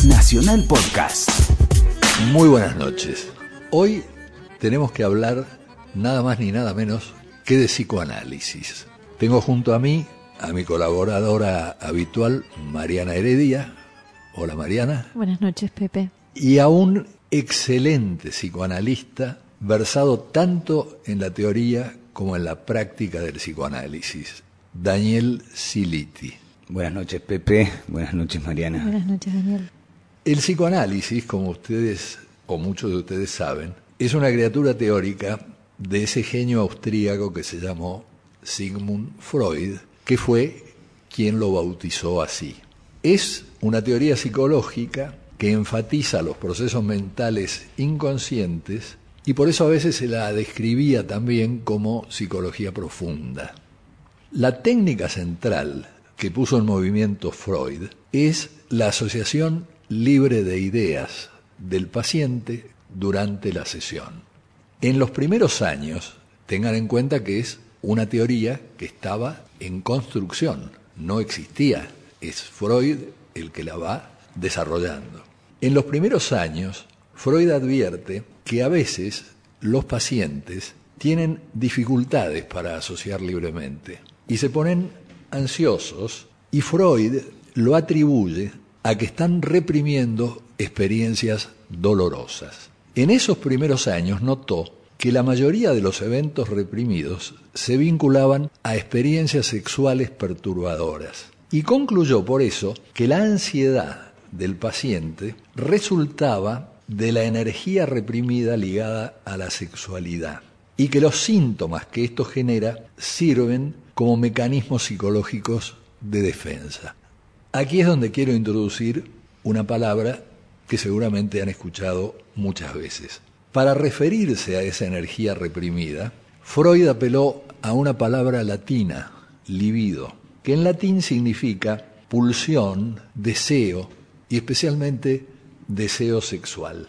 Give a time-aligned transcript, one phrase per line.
[0.00, 1.28] Nacional Podcast.
[2.32, 3.28] Muy buenas noches.
[3.70, 4.02] Hoy
[4.58, 5.46] tenemos que hablar
[5.94, 7.14] nada más ni nada menos
[7.44, 8.86] que de psicoanálisis.
[9.18, 10.04] Tengo junto a mí
[10.40, 13.74] a mi colaboradora habitual, Mariana Heredia.
[14.34, 15.06] Hola Mariana.
[15.14, 16.10] Buenas noches, Pepe.
[16.34, 23.34] Y a un excelente psicoanalista versado tanto en la teoría como en la práctica del
[23.36, 26.34] psicoanálisis, Daniel Siliti.
[26.68, 27.70] Buenas noches, Pepe.
[27.86, 28.82] Buenas noches, Mariana.
[28.82, 29.70] Buenas noches, Daniel.
[30.24, 35.44] El psicoanálisis, como ustedes o muchos de ustedes saben, es una criatura teórica
[35.78, 38.04] de ese genio austríaco que se llamó
[38.40, 40.62] Sigmund Freud, que fue
[41.12, 42.54] quien lo bautizó así.
[43.02, 49.96] Es una teoría psicológica que enfatiza los procesos mentales inconscientes y por eso a veces
[49.96, 53.56] se la describía también como psicología profunda.
[54.30, 61.28] La técnica central que puso en movimiento Freud es la asociación libre de ideas
[61.58, 64.22] del paciente durante la sesión.
[64.80, 66.14] En los primeros años,
[66.46, 71.88] tengan en cuenta que es una teoría que estaba en construcción, no existía,
[72.20, 72.98] es Freud
[73.34, 75.22] el que la va desarrollando.
[75.60, 79.26] En los primeros años, Freud advierte que a veces
[79.60, 84.90] los pacientes tienen dificultades para asociar libremente y se ponen
[85.30, 87.20] ansiosos y Freud
[87.54, 92.70] lo atribuye a que están reprimiendo experiencias dolorosas.
[92.94, 98.76] En esos primeros años notó que la mayoría de los eventos reprimidos se vinculaban a
[98.76, 107.24] experiencias sexuales perturbadoras y concluyó por eso que la ansiedad del paciente resultaba de la
[107.24, 110.40] energía reprimida ligada a la sexualidad
[110.76, 116.94] y que los síntomas que esto genera sirven como mecanismos psicológicos de defensa.
[117.54, 119.10] Aquí es donde quiero introducir
[119.42, 120.24] una palabra
[120.68, 123.20] que seguramente han escuchado muchas veces.
[123.52, 129.12] Para referirse a esa energía reprimida, Freud apeló a una palabra latina,
[129.46, 133.90] libido, que en latín significa pulsión, deseo
[134.30, 135.26] y especialmente
[135.68, 136.88] deseo sexual.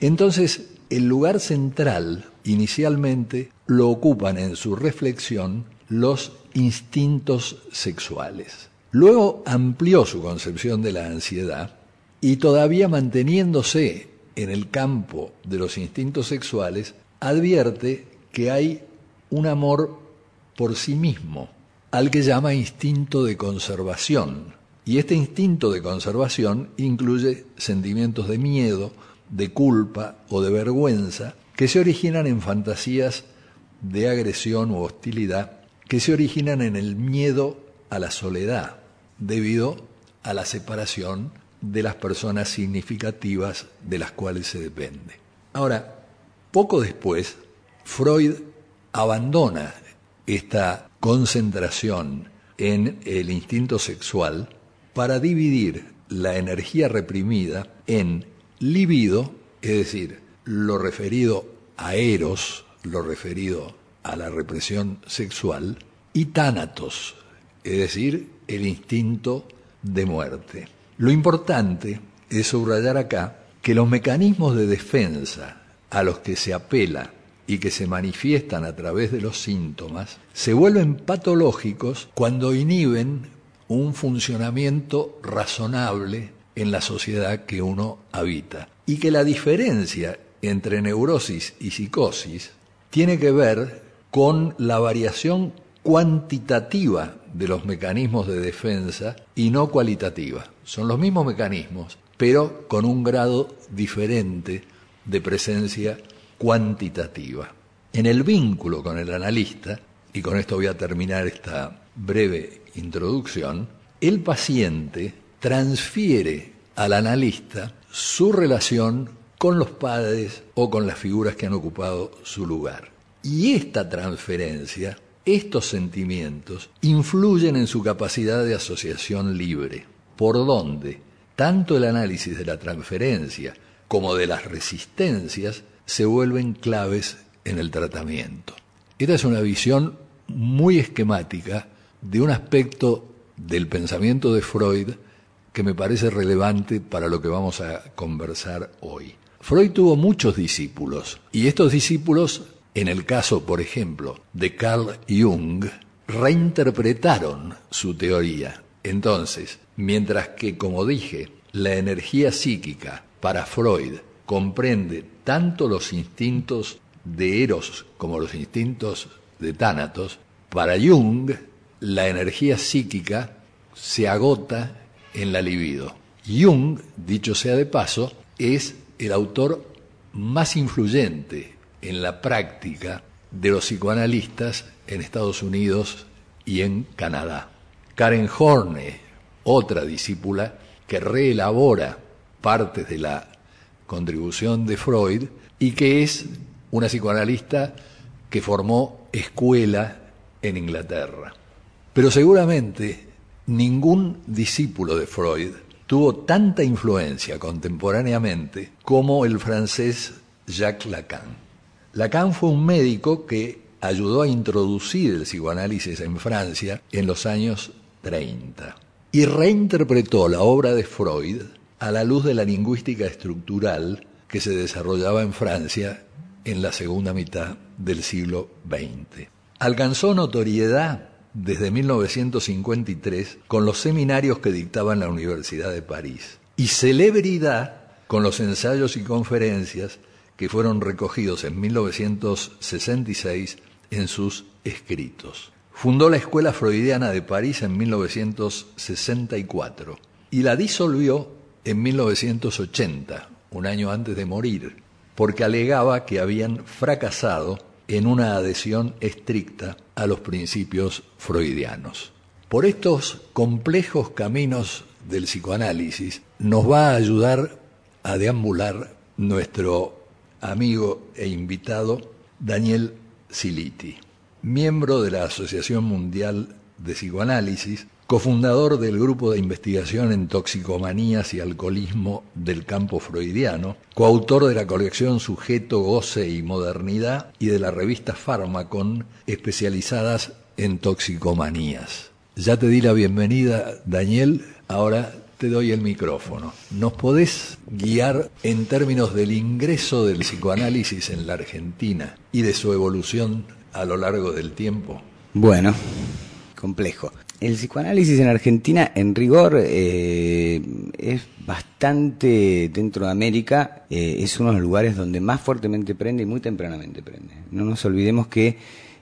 [0.00, 8.69] Entonces, el lugar central inicialmente lo ocupan en su reflexión los instintos sexuales.
[8.92, 11.76] Luego amplió su concepción de la ansiedad
[12.20, 18.82] y todavía manteniéndose en el campo de los instintos sexuales, advierte que hay
[19.30, 19.98] un amor
[20.56, 21.50] por sí mismo,
[21.90, 24.54] al que llama instinto de conservación.
[24.84, 28.92] Y este instinto de conservación incluye sentimientos de miedo,
[29.28, 33.24] de culpa o de vergüenza que se originan en fantasías
[33.82, 37.58] de agresión u hostilidad, que se originan en el miedo
[37.90, 38.79] a la soledad,
[39.20, 39.76] debido
[40.22, 45.18] a la separación de las personas significativas de las cuales se depende.
[45.52, 46.04] Ahora,
[46.50, 47.36] poco después,
[47.84, 48.34] Freud
[48.92, 49.74] abandona
[50.26, 52.28] esta concentración
[52.58, 54.48] en el instinto sexual
[54.94, 58.26] para dividir la energía reprimida en
[58.58, 59.32] libido,
[59.62, 65.78] es decir, lo referido a eros, lo referido a la represión sexual,
[66.12, 67.14] y tánatos,
[67.62, 69.46] es decir, el instinto
[69.82, 70.68] de muerte.
[70.98, 77.10] Lo importante es subrayar acá que los mecanismos de defensa a los que se apela
[77.46, 83.28] y que se manifiestan a través de los síntomas se vuelven patológicos cuando inhiben
[83.68, 88.68] un funcionamiento razonable en la sociedad que uno habita.
[88.86, 92.50] Y que la diferencia entre neurosis y psicosis
[92.90, 95.52] tiene que ver con la variación
[95.82, 100.44] cuantitativa de los mecanismos de defensa y no cualitativa.
[100.64, 104.62] Son los mismos mecanismos, pero con un grado diferente
[105.04, 105.98] de presencia
[106.38, 107.52] cuantitativa.
[107.92, 109.80] En el vínculo con el analista,
[110.12, 113.68] y con esto voy a terminar esta breve introducción,
[114.00, 121.46] el paciente transfiere al analista su relación con los padres o con las figuras que
[121.46, 122.90] han ocupado su lugar.
[123.22, 129.84] Y esta transferencia estos sentimientos influyen en su capacidad de asociación libre,
[130.16, 131.00] por donde
[131.36, 133.54] tanto el análisis de la transferencia
[133.88, 138.54] como de las resistencias se vuelven claves en el tratamiento.
[138.98, 139.96] Esta es una visión
[140.28, 141.68] muy esquemática
[142.00, 144.90] de un aspecto del pensamiento de Freud
[145.52, 149.14] que me parece relevante para lo que vamos a conversar hoy.
[149.40, 152.44] Freud tuvo muchos discípulos y estos discípulos
[152.74, 155.66] en el caso, por ejemplo, de Carl Jung,
[156.06, 158.62] reinterpretaron su teoría.
[158.82, 167.42] Entonces, mientras que, como dije, la energía psíquica para Freud comprende tanto los instintos de
[167.42, 169.08] Eros como los instintos
[169.38, 170.18] de Tánatos,
[170.48, 171.32] para Jung
[171.80, 173.38] la energía psíquica
[173.74, 174.76] se agota
[175.14, 175.94] en la libido.
[176.26, 179.66] Jung, dicho sea de paso, es el autor
[180.12, 186.06] más influyente en la práctica de los psicoanalistas en Estados Unidos
[186.44, 187.48] y en Canadá.
[187.94, 189.00] Karen Horne,
[189.44, 190.54] otra discípula
[190.86, 191.98] que reelabora
[192.40, 193.28] partes de la
[193.86, 195.24] contribución de Freud
[195.58, 196.26] y que es
[196.70, 197.74] una psicoanalista
[198.28, 199.98] que formó escuela
[200.42, 201.34] en Inglaterra.
[201.92, 203.08] Pero seguramente
[203.46, 205.52] ningún discípulo de Freud
[205.86, 210.14] tuvo tanta influencia contemporáneamente como el francés
[210.46, 211.49] Jacques Lacan.
[211.92, 217.72] Lacan fue un médico que ayudó a introducir el psicoanálisis en Francia en los años
[218.02, 218.76] 30
[219.10, 221.42] y reinterpretó la obra de Freud
[221.80, 226.04] a la luz de la lingüística estructural que se desarrollaba en Francia
[226.44, 229.28] en la segunda mitad del siglo XX.
[229.58, 236.68] Alcanzó notoriedad desde 1953 con los seminarios que dictaba en la Universidad de París y
[236.68, 239.98] celebridad con los ensayos y conferencias
[240.40, 243.58] que fueron recogidos en 1966
[243.90, 245.52] en sus escritos.
[245.70, 249.98] Fundó la Escuela Freudiana de París en 1964
[250.30, 251.28] y la disolvió
[251.62, 254.76] en 1980, un año antes de morir,
[255.14, 262.12] porque alegaba que habían fracasado en una adhesión estricta a los principios freudianos.
[262.48, 267.60] Por estos complejos caminos del psicoanálisis nos va a ayudar
[268.02, 269.99] a deambular nuestro
[270.40, 272.00] amigo e invitado
[272.38, 272.94] Daniel
[273.28, 273.98] Siliti,
[274.42, 281.40] miembro de la Asociación Mundial de Psicoanálisis, cofundador del Grupo de Investigación en Toxicomanías y
[281.40, 287.70] Alcoholismo del Campo Freudiano, coautor de la colección Sujeto, Goce y Modernidad y de la
[287.70, 292.10] revista Pharmacon, especializadas en toxicomanías.
[292.34, 294.44] Ya te di la bienvenida, Daniel.
[294.66, 296.52] Ahora te doy el micrófono.
[296.70, 302.74] ¿Nos podés guiar en términos del ingreso del psicoanálisis en la Argentina y de su
[302.74, 305.00] evolución a lo largo del tiempo?
[305.32, 305.74] Bueno,
[306.60, 307.10] complejo.
[307.40, 310.60] El psicoanálisis en Argentina, en rigor, eh,
[310.98, 316.24] es bastante, dentro de América, eh, es uno de los lugares donde más fuertemente prende
[316.24, 317.32] y muy tempranamente prende.
[317.50, 318.58] No nos olvidemos que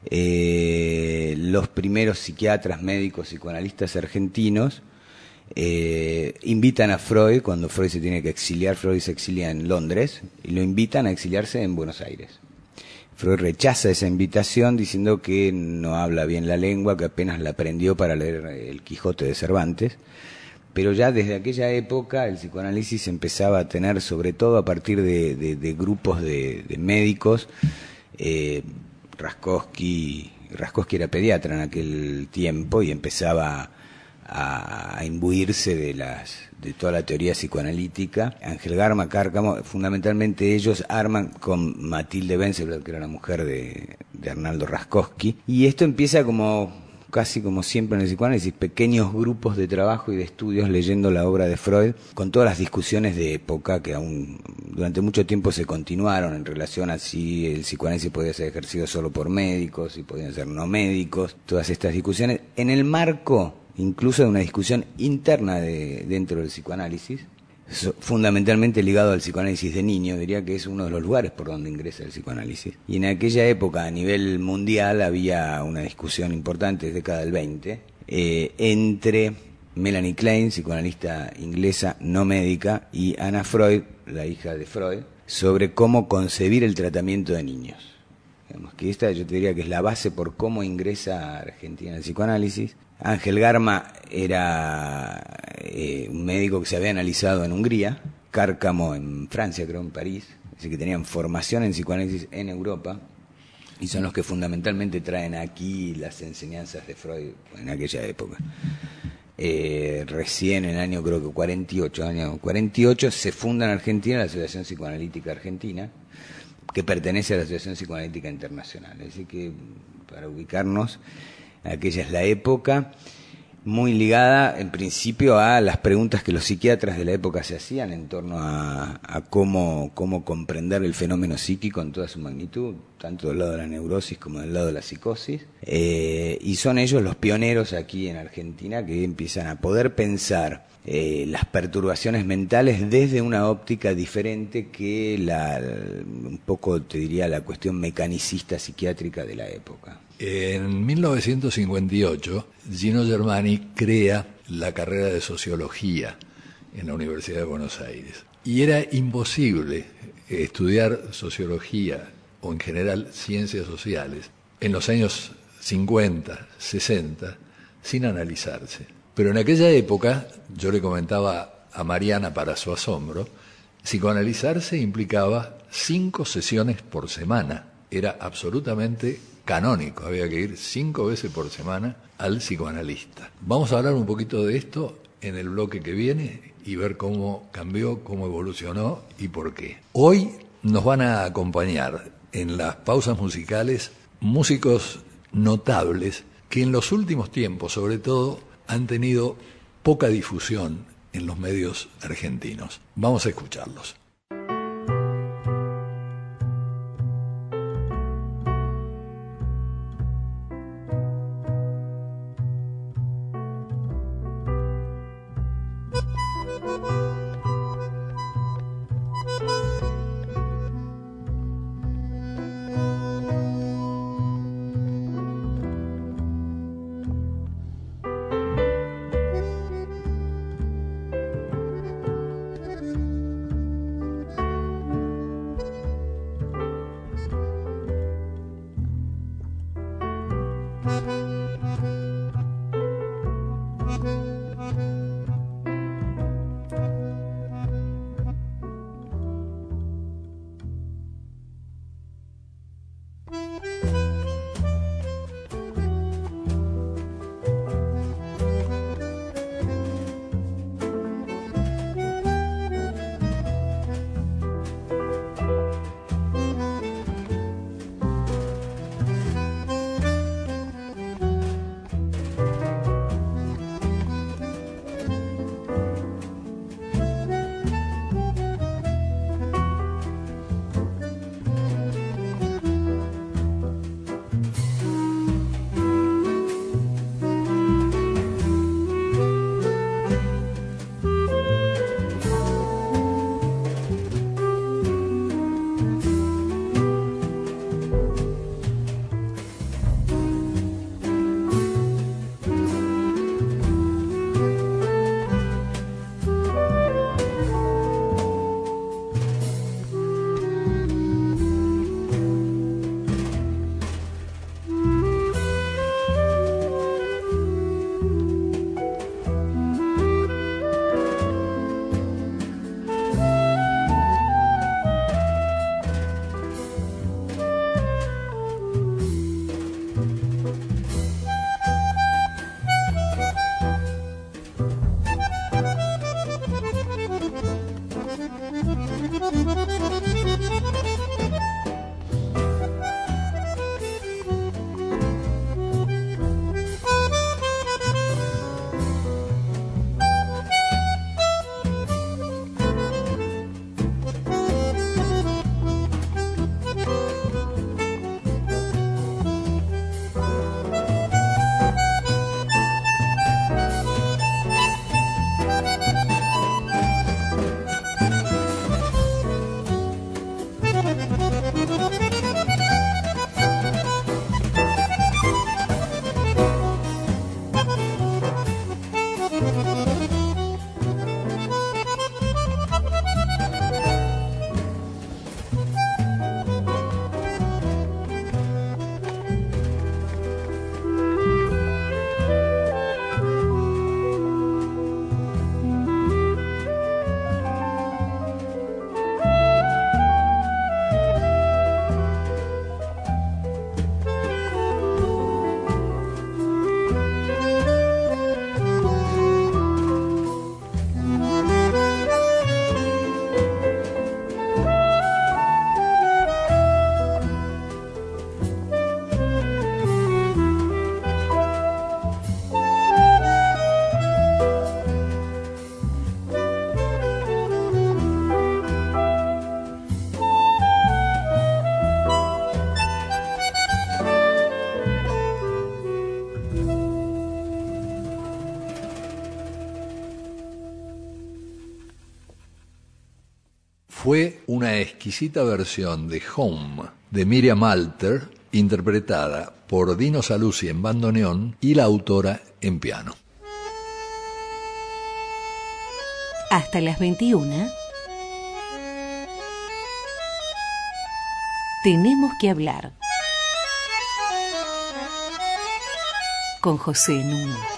[0.09, 4.83] eh, los primeros psiquiatras, médicos, psicoanalistas argentinos
[5.55, 10.23] eh, invitan a Freud, cuando Freud se tiene que exiliar, Freud se exilia en Londres,
[10.45, 12.41] y lo invitan a exiliarse en Buenos Aires.
[13.17, 17.97] Freud rechaza esa invitación diciendo que no habla bien la lengua, que apenas la aprendió
[17.97, 19.99] para leer El Quijote de Cervantes.
[20.73, 25.75] Pero ya desde aquella época el psicoanálisis empezaba a tener, sobre todo a partir de,
[25.77, 27.49] grupos de, médicos,
[28.19, 28.63] eh,
[29.19, 33.71] Raskowski, Raskowski era pediatra en aquel tiempo y empezaba
[34.29, 38.37] a, imbuirse de las de toda la teoría psicoanalítica.
[38.43, 44.31] Ángel Garma, Cárcamo, fundamentalmente ellos arman con Matilde Benzel, que era la mujer de, de
[44.31, 49.67] Arnaldo Raskowski, y esto empieza como casi como siempre en el psicoanálisis, pequeños grupos de
[49.67, 53.83] trabajo y de estudios leyendo la obra de Freud, con todas las discusiones de época
[53.83, 58.49] que aún durante mucho tiempo se continuaron en relación a si el psicoanálisis podía ser
[58.49, 63.55] ejercido solo por médicos, si podían ser no médicos, todas estas discusiones, en el marco
[63.79, 67.21] incluso de una discusión interna de, dentro del psicoanálisis,
[68.01, 71.71] fundamentalmente ligado al psicoanálisis de niño, diría que es uno de los lugares por donde
[71.71, 72.75] ingresa el psicoanálisis.
[72.87, 78.53] Y en aquella época, a nivel mundial, había una discusión importante, década del 20, eh,
[78.59, 79.35] entre
[79.75, 86.09] Melanie Klein, psicoanalista inglesa no médica, y Anna Freud, la hija de Freud, sobre cómo
[86.09, 87.99] concebir el tratamiento de niños.
[88.49, 92.03] Digamos que esta yo te diría que es la base por cómo ingresa Argentina el
[92.03, 92.77] psicoanálisis.
[93.01, 95.23] Ángel Garma era
[95.59, 98.01] eh, un médico que se había analizado en Hungría,
[98.31, 100.27] Cárcamo en Francia, creo en París,
[100.57, 103.01] así que tenían formación en psicoanálisis en Europa
[103.81, 108.37] y son los que fundamentalmente traen aquí las enseñanzas de Freud en aquella época.
[109.41, 114.25] Eh, recién en el año creo que 48, año 48 se funda en Argentina la
[114.25, 115.89] Asociación Psicoanalítica Argentina,
[116.75, 118.99] que pertenece a la Asociación Psicoanalítica Internacional.
[119.07, 119.53] Así que
[120.11, 120.99] para ubicarnos,
[121.65, 122.93] aquella es la época.
[123.65, 127.93] muy ligada en principio a las preguntas que los psiquiatras de la época se hacían
[127.93, 128.99] en torno a,
[129.29, 133.67] cómo, cómo comprender el fenómeno psíquico en toda su magnitud, tanto del lado de la
[133.67, 135.43] neurosis como del lado de la psicosis.
[135.63, 141.27] Eh, y son ellos los pioneros aquí en Argentina que empiezan a poder pensar eh,
[141.29, 147.79] las perturbaciones mentales desde una óptica diferente que la, un poco, te diría, la cuestión
[147.79, 150.01] mecanicista psiquiátrica de la época.
[150.21, 156.19] En 1958, Gino Germani crea la carrera de sociología
[156.77, 158.25] en la Universidad de Buenos Aires.
[158.45, 159.87] Y era imposible
[160.29, 162.11] estudiar sociología
[162.41, 167.37] o en general ciencias sociales en los años 50, 60,
[167.81, 168.87] sin analizarse.
[169.15, 173.29] Pero en aquella época, yo le comentaba a Mariana para su asombro,
[173.85, 177.67] psicoanalizarse implicaba cinco sesiones por semana.
[177.91, 183.31] Era absolutamente canónico, había que ir cinco veces por semana al psicoanalista.
[183.41, 187.49] Vamos a hablar un poquito de esto en el bloque que viene y ver cómo
[187.51, 189.79] cambió, cómo evolucionó y por qué.
[189.93, 195.01] Hoy nos van a acompañar en las pausas musicales músicos
[195.33, 199.39] notables que en los últimos tiempos, sobre todo, han tenido
[199.83, 202.83] poca difusión en los medios argentinos.
[202.97, 203.97] Vamos a escucharlos.
[444.09, 451.59] Fue una exquisita versión de Home de Miriam Alter, interpretada por Dino Saluzzi en bandoneón
[451.61, 453.15] y la autora en piano.
[456.51, 457.69] Hasta las 21.
[461.85, 462.95] Tenemos que hablar.
[466.63, 467.78] Con José Núñez.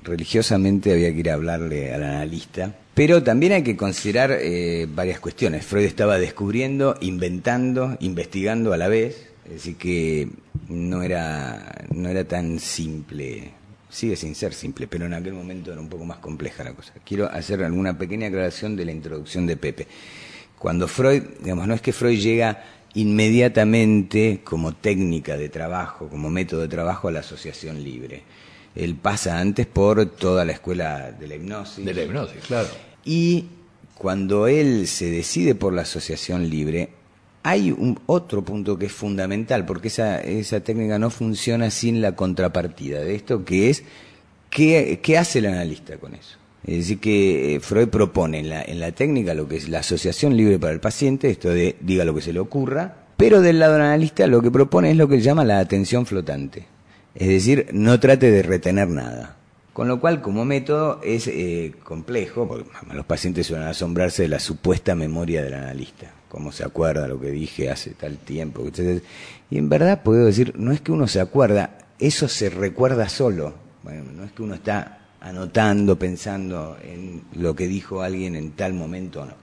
[0.03, 5.19] religiosamente había que ir a hablarle al analista pero también hay que considerar eh, varias
[5.19, 5.65] cuestiones.
[5.65, 10.29] Freud estaba descubriendo, inventando, investigando a la vez, así que
[10.69, 13.51] no era, no era tan simple,
[13.93, 16.93] sigue sin ser simple, pero en aquel momento era un poco más compleja la cosa.
[17.05, 19.87] Quiero hacer alguna pequeña aclaración de la introducción de Pepe.
[20.57, 22.63] Cuando Freud, digamos, no es que Freud llega
[22.95, 28.23] inmediatamente como técnica de trabajo, como método de trabajo a la asociación libre
[28.75, 31.85] él pasa antes por toda la escuela de la hipnosis.
[31.85, 32.69] De la hipnosis, claro.
[33.05, 33.45] Y
[33.95, 36.89] cuando él se decide por la asociación libre,
[37.43, 42.15] hay un otro punto que es fundamental, porque esa, esa técnica no funciona sin la
[42.15, 43.83] contrapartida de esto, que es
[44.49, 46.37] qué, hace el analista con eso.
[46.65, 49.79] Es decir, que eh, Freud propone en la, en la técnica lo que es la
[49.79, 53.59] asociación libre para el paciente, esto de diga lo que se le ocurra, pero del
[53.59, 56.65] lado del analista lo que propone es lo que llama la atención flotante.
[57.15, 59.37] Es decir, no trate de retener nada.
[59.73, 64.39] Con lo cual, como método, es eh, complejo, porque los pacientes suelen asombrarse de la
[64.39, 69.03] supuesta memoria del analista, cómo se acuerda lo que dije hace tal tiempo, etc.
[69.51, 73.53] Y en verdad puedo decir, no es que uno se acuerda, eso se recuerda solo.
[73.83, 78.73] Bueno, no es que uno está anotando, pensando en lo que dijo alguien en tal
[78.73, 79.33] momento o no.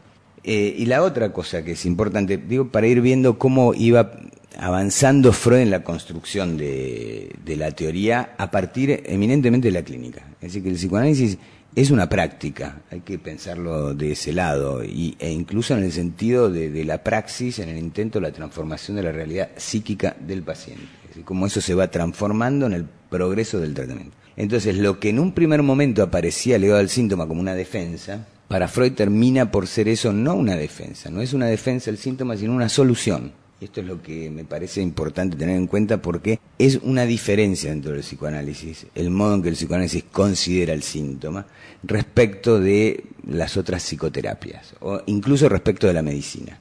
[0.42, 4.10] Eh, y la otra cosa que es importante, digo, para ir viendo cómo iba
[4.58, 10.26] avanzando Freud en la construcción de, la teoría a partir eminentemente de la clínica.
[10.40, 11.38] Es decir, que el psicoanálisis
[11.74, 16.50] es una práctica, hay que pensarlo de ese lado, y, e incluso en el sentido
[16.50, 20.84] de, la praxis, en el intento de la transformación de la realidad psíquica del paciente.
[21.02, 24.16] Es decir, cómo eso se va transformando en el progreso del tratamiento.
[24.36, 28.66] Entonces, lo que en un primer momento aparecía ligado al síntoma como una defensa, para
[28.66, 32.52] Freud termina por ser eso no una defensa, no es una defensa el síntoma, sino
[32.52, 33.32] una solución.
[33.60, 37.68] Y esto es lo que me parece importante tener en cuenta porque es una diferencia
[37.68, 41.46] dentro del psicoanálisis, el modo en que el psicoanálisis considera el síntoma
[41.82, 46.58] respecto de las otras psicoterapias o incluso respecto de la medicina.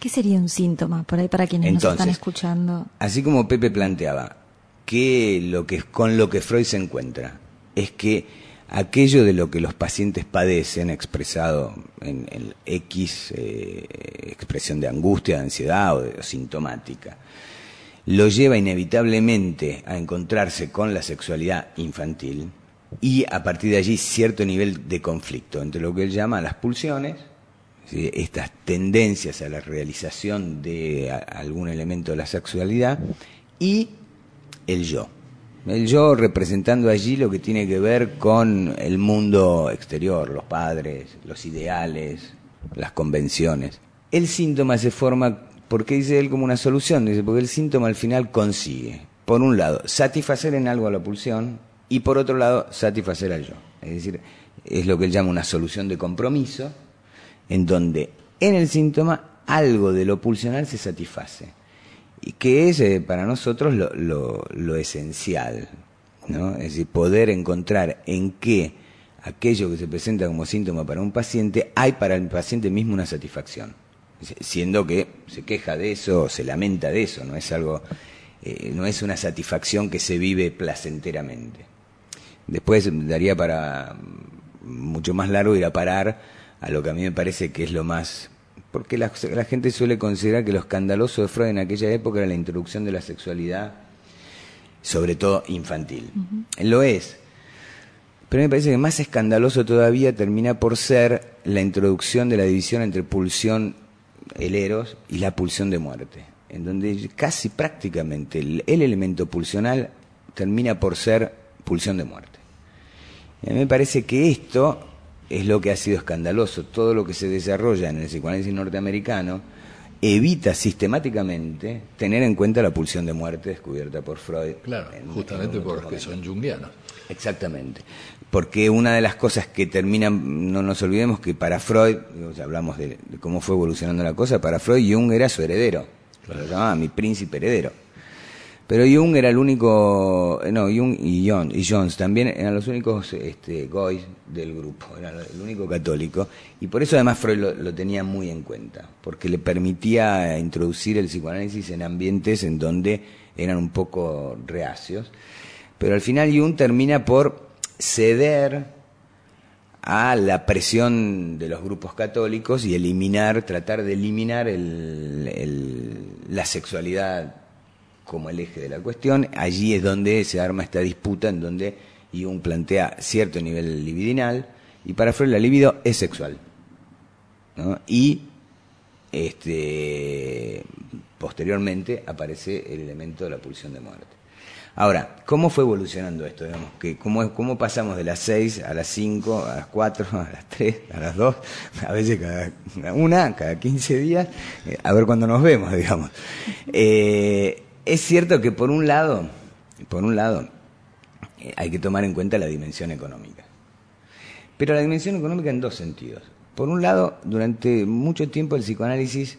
[0.00, 2.86] ¿Qué sería un síntoma por ahí para quienes nos están escuchando?
[2.98, 4.38] Así como Pepe planteaba,
[4.86, 7.38] que lo que con lo que Freud se encuentra
[7.74, 8.26] es que
[8.68, 13.86] aquello de lo que los pacientes padecen, expresado en, el X eh,
[14.26, 17.16] expresión de angustia, de ansiedad o, de, sintomática,
[18.06, 22.50] lo lleva inevitablemente a encontrarse con la sexualidad infantil
[23.00, 26.54] y a partir de allí cierto nivel de conflicto entre lo que él llama las
[26.54, 27.16] pulsiones,
[27.90, 32.98] estas tendencias a la realización de algún elemento de la sexualidad,
[33.58, 33.88] y
[34.66, 35.08] el yo
[35.76, 41.44] yo representando allí lo que tiene que ver con el mundo exterior, los padres, los
[41.44, 42.32] ideales,
[42.74, 43.80] las convenciones.
[44.10, 47.04] El síntoma se forma, porque dice él como una solución?
[47.04, 51.02] Dice, porque el síntoma al final consigue, por un lado, satisfacer en algo a la
[51.02, 53.54] pulsión y por otro lado, satisfacer al yo.
[53.82, 54.20] Es decir,
[54.64, 56.72] es lo que él llama una solución de compromiso,
[57.48, 61.57] en donde en el síntoma algo de lo pulsional se satisface
[62.20, 65.68] y que es para nosotros lo, lo, esencial,
[66.26, 66.52] ¿no?
[66.56, 68.72] Es decir, poder encontrar en qué
[69.22, 73.06] aquello que se presenta como síntoma para un paciente hay para el paciente mismo una
[73.06, 73.74] satisfacción,
[74.40, 77.82] siendo que se queja de eso, se lamenta de eso, no es algo
[78.42, 81.66] eh, no es una satisfacción que se vive placenteramente.
[82.46, 86.20] Después daría para mm, mucho más largo ir a parar
[86.60, 88.30] a lo que a mí me parece que es lo más...
[88.70, 92.28] Porque la, la gente suele considerar que lo escandaloso de Freud en aquella época era
[92.28, 93.74] la introducción de la sexualidad,
[94.82, 96.10] sobre todo infantil.
[96.60, 97.16] Lo es.
[98.28, 102.82] Pero me parece que más escandaloso todavía termina por ser la introducción de la división
[102.82, 103.74] entre pulsión,
[104.34, 109.90] el eros, y la pulsión de muerte, en donde casi prácticamente el, el elemento pulsional
[110.34, 111.32] termina por ser
[111.64, 112.38] pulsión de muerte.
[113.42, 114.87] Y a mí me parece que esto
[115.30, 116.64] es lo que ha sido escandaloso.
[116.64, 119.40] Todo lo que se desarrolla en el psicoanálisis norteamericano
[120.00, 124.54] evita sistemáticamente tener en cuenta la pulsión de muerte descubierta por Freud.
[124.62, 126.04] Claro, en- justamente en porque momento.
[126.04, 126.70] son junguianos.
[127.08, 127.80] Exactamente.
[128.30, 131.96] Porque una de las cosas que terminan, no nos olvidemos que para Freud,
[132.36, 135.86] ya hablamos de, de cómo fue evolucionando la cosa, para Freud Jung era su heredero.
[136.28, 137.72] Lo llamaba mi príncipe heredero.
[138.68, 141.26] Pero Jung era el único, eh, no, Jung y,
[141.66, 146.28] Jones también eran los únicos este, goys del grupo, era el único católico,
[146.60, 151.06] y por eso además Freud lo, tenía muy en cuenta, porque le permitía introducir el
[151.06, 153.00] psicoanálisis en ambientes en donde
[153.38, 155.10] eran un poco reacios,
[155.78, 158.66] pero al final Jung termina por ceder
[159.80, 165.96] a la presión de los grupos católicos y eliminar, tratar de eliminar el- el-
[166.28, 167.47] la sexualidad
[168.08, 169.28] como el eje de la cuestión.
[169.36, 171.76] Allí es donde se arma esta disputa en donde
[172.12, 174.48] Jung plantea cierto nivel libidinal
[174.84, 176.38] y para Freud la libido es sexual.
[177.56, 177.78] ¿no?
[177.86, 178.22] Y
[179.12, 180.64] este,
[181.18, 184.06] posteriormente aparece el elemento de la pulsión de muerte.
[184.74, 186.44] Ahora, ¿cómo fue evolucionando esto?
[186.44, 190.30] Digamos, que cómo, ¿Cómo pasamos de las 6 a las 5, a las 4, a
[190.32, 191.36] las 3, a las 2,
[191.86, 194.28] a veces cada una, cada 15 días,
[194.66, 196.10] eh, a ver cuándo nos vemos, digamos?
[196.72, 199.28] Eh, es cierto que por un lado,
[199.88, 200.48] por un lado,
[201.40, 203.44] eh, hay que tomar en cuenta la dimensión económica.
[204.56, 206.22] Pero la dimensión económica en dos sentidos.
[206.54, 209.38] Por un lado, durante mucho tiempo el psicoanálisis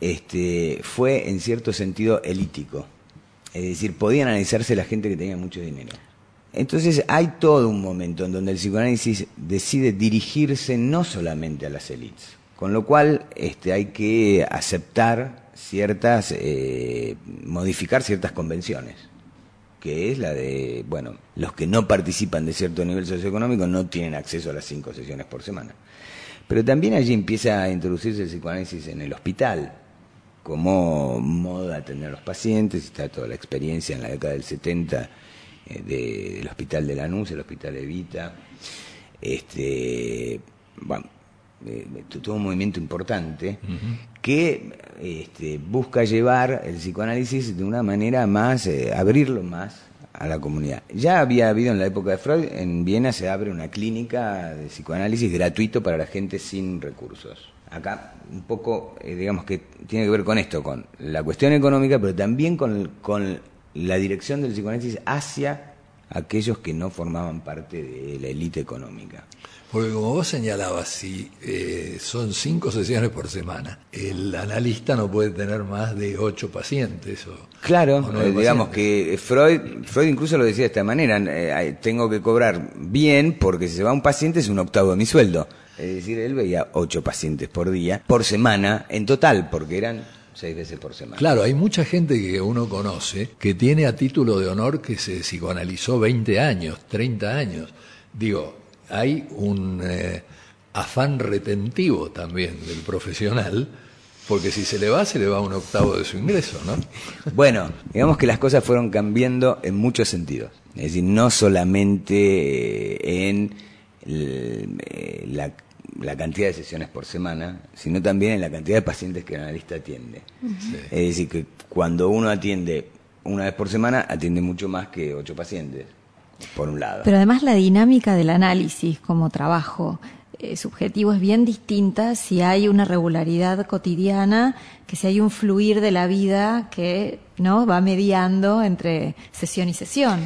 [0.00, 2.86] este, fue en cierto sentido elítico.
[3.54, 5.92] Es decir, podía analizarse la gente que tenía mucho dinero.
[6.52, 11.90] Entonces hay todo un momento en donde el psicoanálisis decide dirigirse no solamente a las
[11.90, 18.96] élites, con lo cual este, hay que aceptar ciertas, eh, modificar ciertas convenciones
[19.80, 24.14] que es la de, bueno, los que no participan de cierto nivel socioeconómico no tienen
[24.14, 25.74] acceso a las cinco sesiones por semana.
[26.46, 29.72] Pero también allí empieza a introducirse el psicoanálisis en el hospital,
[30.44, 34.44] como modo de atender a los pacientes, está toda la experiencia en la década del
[34.44, 35.10] 70
[35.66, 38.34] eh, de- del hospital de Lanús, el hospital Evita,
[39.20, 40.40] este,
[40.76, 41.06] bueno,
[41.66, 41.86] eh,
[42.22, 43.58] todo un movimiento importante
[44.20, 50.38] que este, busca llevar el psicoanálisis de una manera más, eh, abrirlo más a la
[50.38, 50.82] comunidad.
[50.92, 54.66] Ya había habido en la época de Freud, en Viena se abre una clínica de
[54.66, 57.52] psicoanálisis gratuito para la gente sin recursos.
[57.70, 61.98] Acá un poco, eh, digamos que tiene que ver con esto, con la cuestión económica,
[61.98, 63.40] pero también con, con
[63.74, 65.71] la dirección del psicoanálisis hacia
[66.14, 69.24] aquellos que no formaban parte de la élite económica.
[69.70, 75.30] Porque como vos señalabas, si eh, son cinco sesiones por semana, el analista no puede
[75.30, 77.26] tener más de ocho pacientes.
[77.26, 79.12] O, Claro, o eh, digamos pacientes.
[79.12, 83.66] que Freud, Freud incluso lo decía de esta manera, eh, tengo que cobrar bien porque
[83.66, 85.48] si se va un paciente es un octavo de mi sueldo.
[85.78, 90.56] Es decir, él veía ocho pacientes por día, por semana, en total, porque eran seis
[90.56, 91.16] veces por semana.
[91.16, 95.20] Claro, hay mucha gente que uno conoce que tiene a título de honor que se
[95.20, 97.70] psicoanalizó 20 años, 30 años.
[98.12, 98.56] Digo,
[98.88, 100.22] hay un eh,
[100.72, 103.68] afán retentivo también del profesional,
[104.28, 106.76] porque si se le va, se le va un octavo de su ingreso, ¿no?
[107.34, 110.50] Bueno, digamos que las cosas fueron cambiando en muchos sentidos.
[110.74, 113.54] Es decir, no solamente eh, en
[114.06, 115.52] eh, la,
[116.00, 119.42] la cantidad de sesiones por semana, sino también en la cantidad de pacientes que el
[119.42, 120.22] analista atiende.
[120.90, 122.88] Es decir, que cuando uno atiende
[123.24, 125.86] una vez por semana, atiende mucho más que ocho pacientes,
[126.56, 127.02] por un lado.
[127.04, 130.00] Pero además la dinámica del análisis como trabajo
[130.38, 135.80] eh, subjetivo es bien distinta si hay una regularidad cotidiana, que si hay un fluir
[135.80, 140.20] de la vida que no va mediando entre sesión y sesión.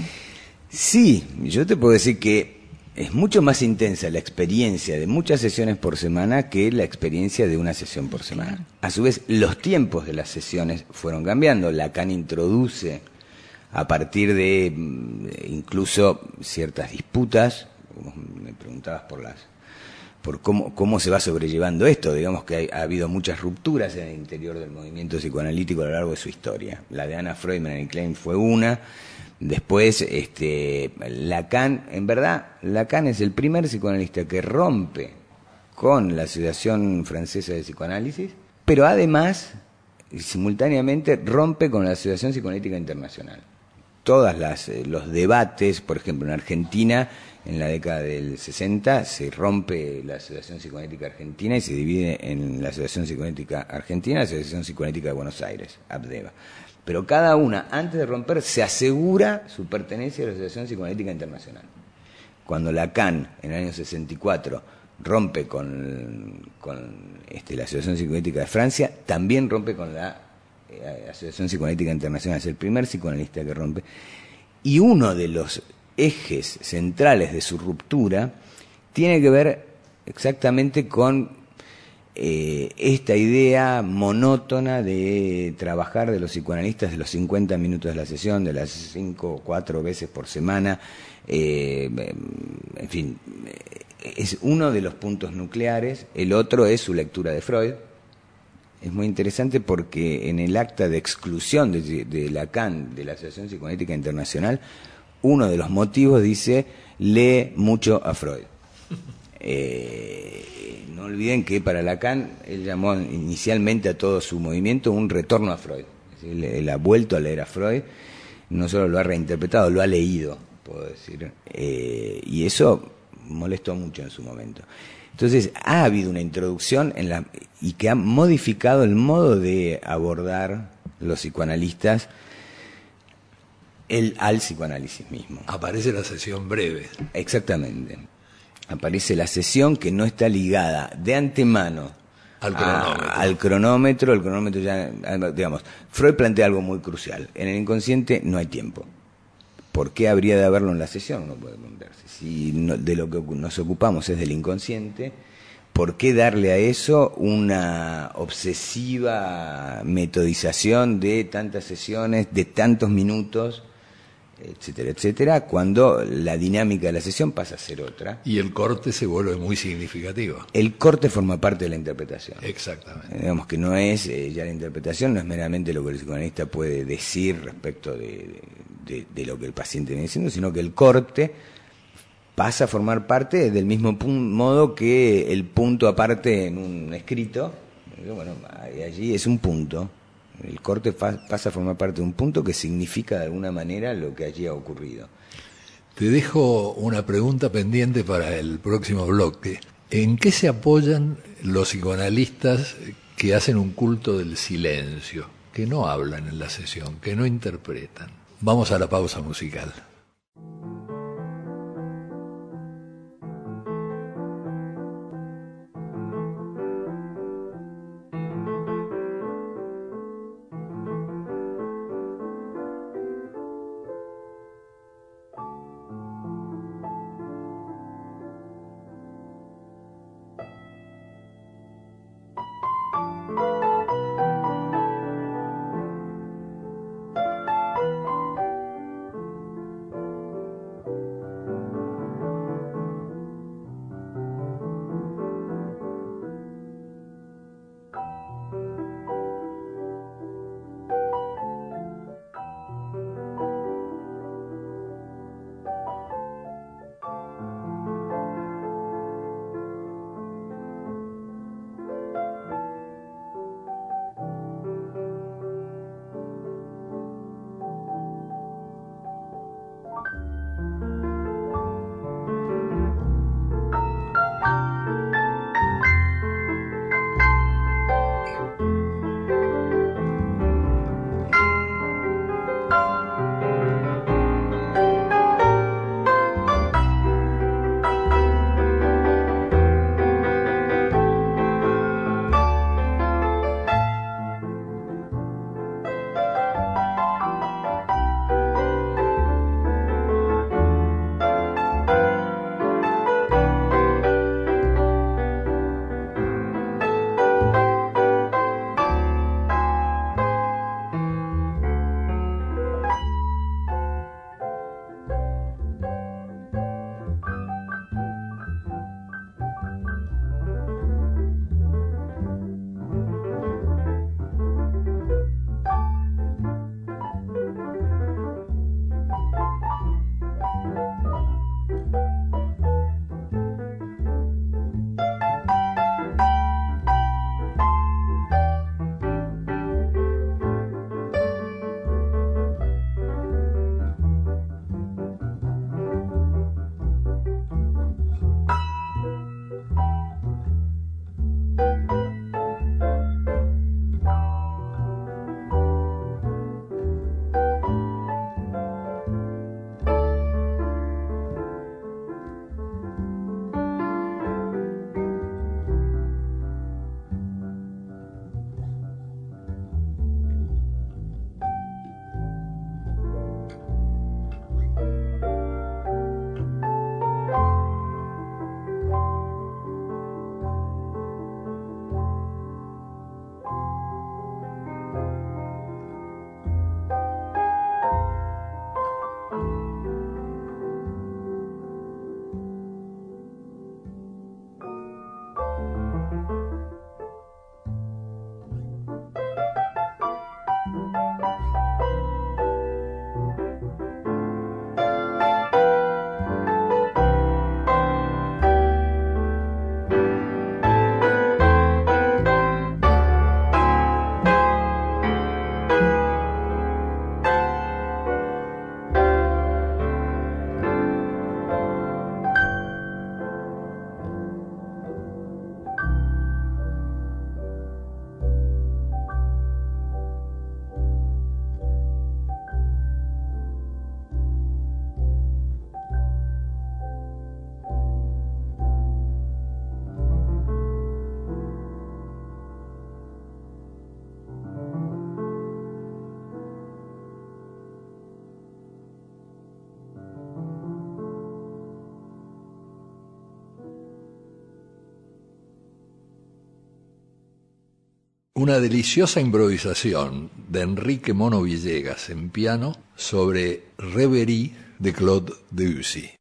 [0.71, 2.56] Sí, yo te puedo decir que
[2.97, 7.59] es mucho más intensa la experiencia de muchas sesiones por semana que la experiencia de
[7.59, 8.65] una sesión por semana.
[8.81, 11.71] A su vez, los tiempos de las sesiones fueron cambiando.
[11.71, 13.03] Lacan introduce
[13.73, 19.47] a partir de mm, incluso ciertas disputas, como me preguntabas por las
[20.27, 22.13] por cómo, cómo se va sobrellevando esto.
[22.13, 26.11] Digamos que ha habido muchas rupturas en el interior del movimiento psicoanalítico a lo largo
[26.11, 26.83] de su historia.
[26.91, 28.81] La de Anna Freud, Melanie Klein fue una.
[29.39, 35.13] Después, este, Lacan, en verdad, Lacan es el primer psicoanalista que rompe
[35.77, 38.33] con la Asociación Francesa de Psicoanálisis,
[38.65, 39.53] pero además,
[40.19, 43.41] simultáneamente, rompe con la Asociación Psicoanalítica Internacional
[44.07, 47.11] todas las eh, los debates, por ejemplo, en Argentina
[47.47, 52.61] en la década del 60 se rompe la Asociación Psicoanalítica Argentina y se divide en
[52.61, 56.33] la Asociación Psicoanalítica Argentina y la Asociación Psicoanalítica de Buenos Aires, ABDEVA.
[56.85, 61.63] Pero cada una, antes de romper, se asegura su pertenencia a la Asociación Psicoanalítica Internacional.
[62.45, 64.63] Cuando Lacan, en el año 64,
[65.05, 66.51] rompe con,
[67.29, 70.21] este, la Asociación Psicoanalítica de Francia, también rompe con la
[70.69, 73.85] eh, Asociación Psicoanalítica Internacional, es el primer psicoanalista que rompe.
[74.65, 75.63] Y uno de los
[75.97, 78.33] ejes centrales de su ruptura
[78.93, 79.67] tiene que ver
[80.07, 81.31] exactamente con
[82.15, 88.07] eh, esta idea monótona de trabajar de los psicoanalistas de los 50 minutos de la
[88.07, 90.81] sesión, de las 5 o 4 veces por semana,
[91.29, 91.91] eh,
[92.77, 93.19] en fin,
[94.17, 97.75] es uno de los puntos nucleares, el otro es su lectura de Freud,
[98.81, 103.49] es muy interesante porque en el acta de exclusión de, de Lacan de la Asociación
[103.49, 104.61] Psicoanalítica Internacional,
[105.27, 106.67] uno de los motivos dice,
[106.99, 108.45] lee mucho a Freud.
[109.49, 115.53] Eh, no olviden que para Lacan él llamó inicialmente a todo su movimiento un retorno
[115.53, 115.85] a Freud.
[116.25, 117.83] Él ha vuelto a leer a Freud,
[118.51, 121.31] no solo lo ha reinterpretado, lo ha leído, puedo decir.
[121.47, 122.91] Eh, y eso
[123.29, 124.63] molestó mucho en su momento.
[125.13, 127.25] Entonces, ha habido una introducción en la,
[127.61, 132.09] y que ha modificado el modo de abordar los psicoanalistas
[133.89, 135.41] el, al psicoanálisis mismo.
[135.47, 136.89] Aparece la sesión breve.
[137.15, 137.99] Exactamente.
[138.69, 141.93] Aparece la sesión que no está ligada de antemano
[142.41, 143.11] Al a- cronómetro.
[143.15, 144.13] al cronómetro.
[144.13, 144.91] El cronómetro ya,
[145.33, 147.31] digamos, Freud plantea algo muy crucial.
[147.35, 148.85] En el inconsciente no hay tiempo.
[149.73, 151.25] ¿Por qué habría de haberlo en la sesión?
[151.25, 152.09] Uno puede preguntarse.
[152.09, 155.13] Si no- de lo que nos ocupamos es del inconsciente,
[155.73, 163.63] ¿por qué darle a eso una obsesiva metodización de tantas sesiones, de tantos minutos,
[164.49, 168.21] etcétera, etcétera, cuando la dinámica de la sesión pasa a ser otra?
[168.25, 170.39] Y el corte se vuelve muy significativo.
[170.53, 172.39] El corte forma parte de la interpretación.
[172.43, 173.19] Exactamente.
[173.19, 176.47] Digamos que no es eh, ya la interpretación, no es meramente lo que el psicoanalista
[176.47, 178.41] puede decir respecto de,
[178.87, 181.33] de- de lo que el paciente viene diciendo, sino que el corte
[182.35, 187.53] pasa a formar parte del mismo modo que el punto aparte en un escrito.
[188.15, 188.33] Bueno,
[188.85, 189.89] allí es un punto.
[190.43, 194.15] El corte pasa a formar parte de un punto que significa de alguna manera lo
[194.15, 195.09] que allí ha ocurrido.
[195.95, 199.61] Te dejo una pregunta pendiente para el próximo bloque.
[199.91, 202.77] ¿En qué se apoyan los psicoanalistas
[203.17, 208.11] que hacen un culto del silencio, que no hablan en la sesión, que no interpretan?
[208.41, 209.73] Vamos a la pausa musical.
[458.47, 466.13] Una deliciosa improvisación de Enrique Mono Villegas en piano sobre Reverie de Claude Debussy.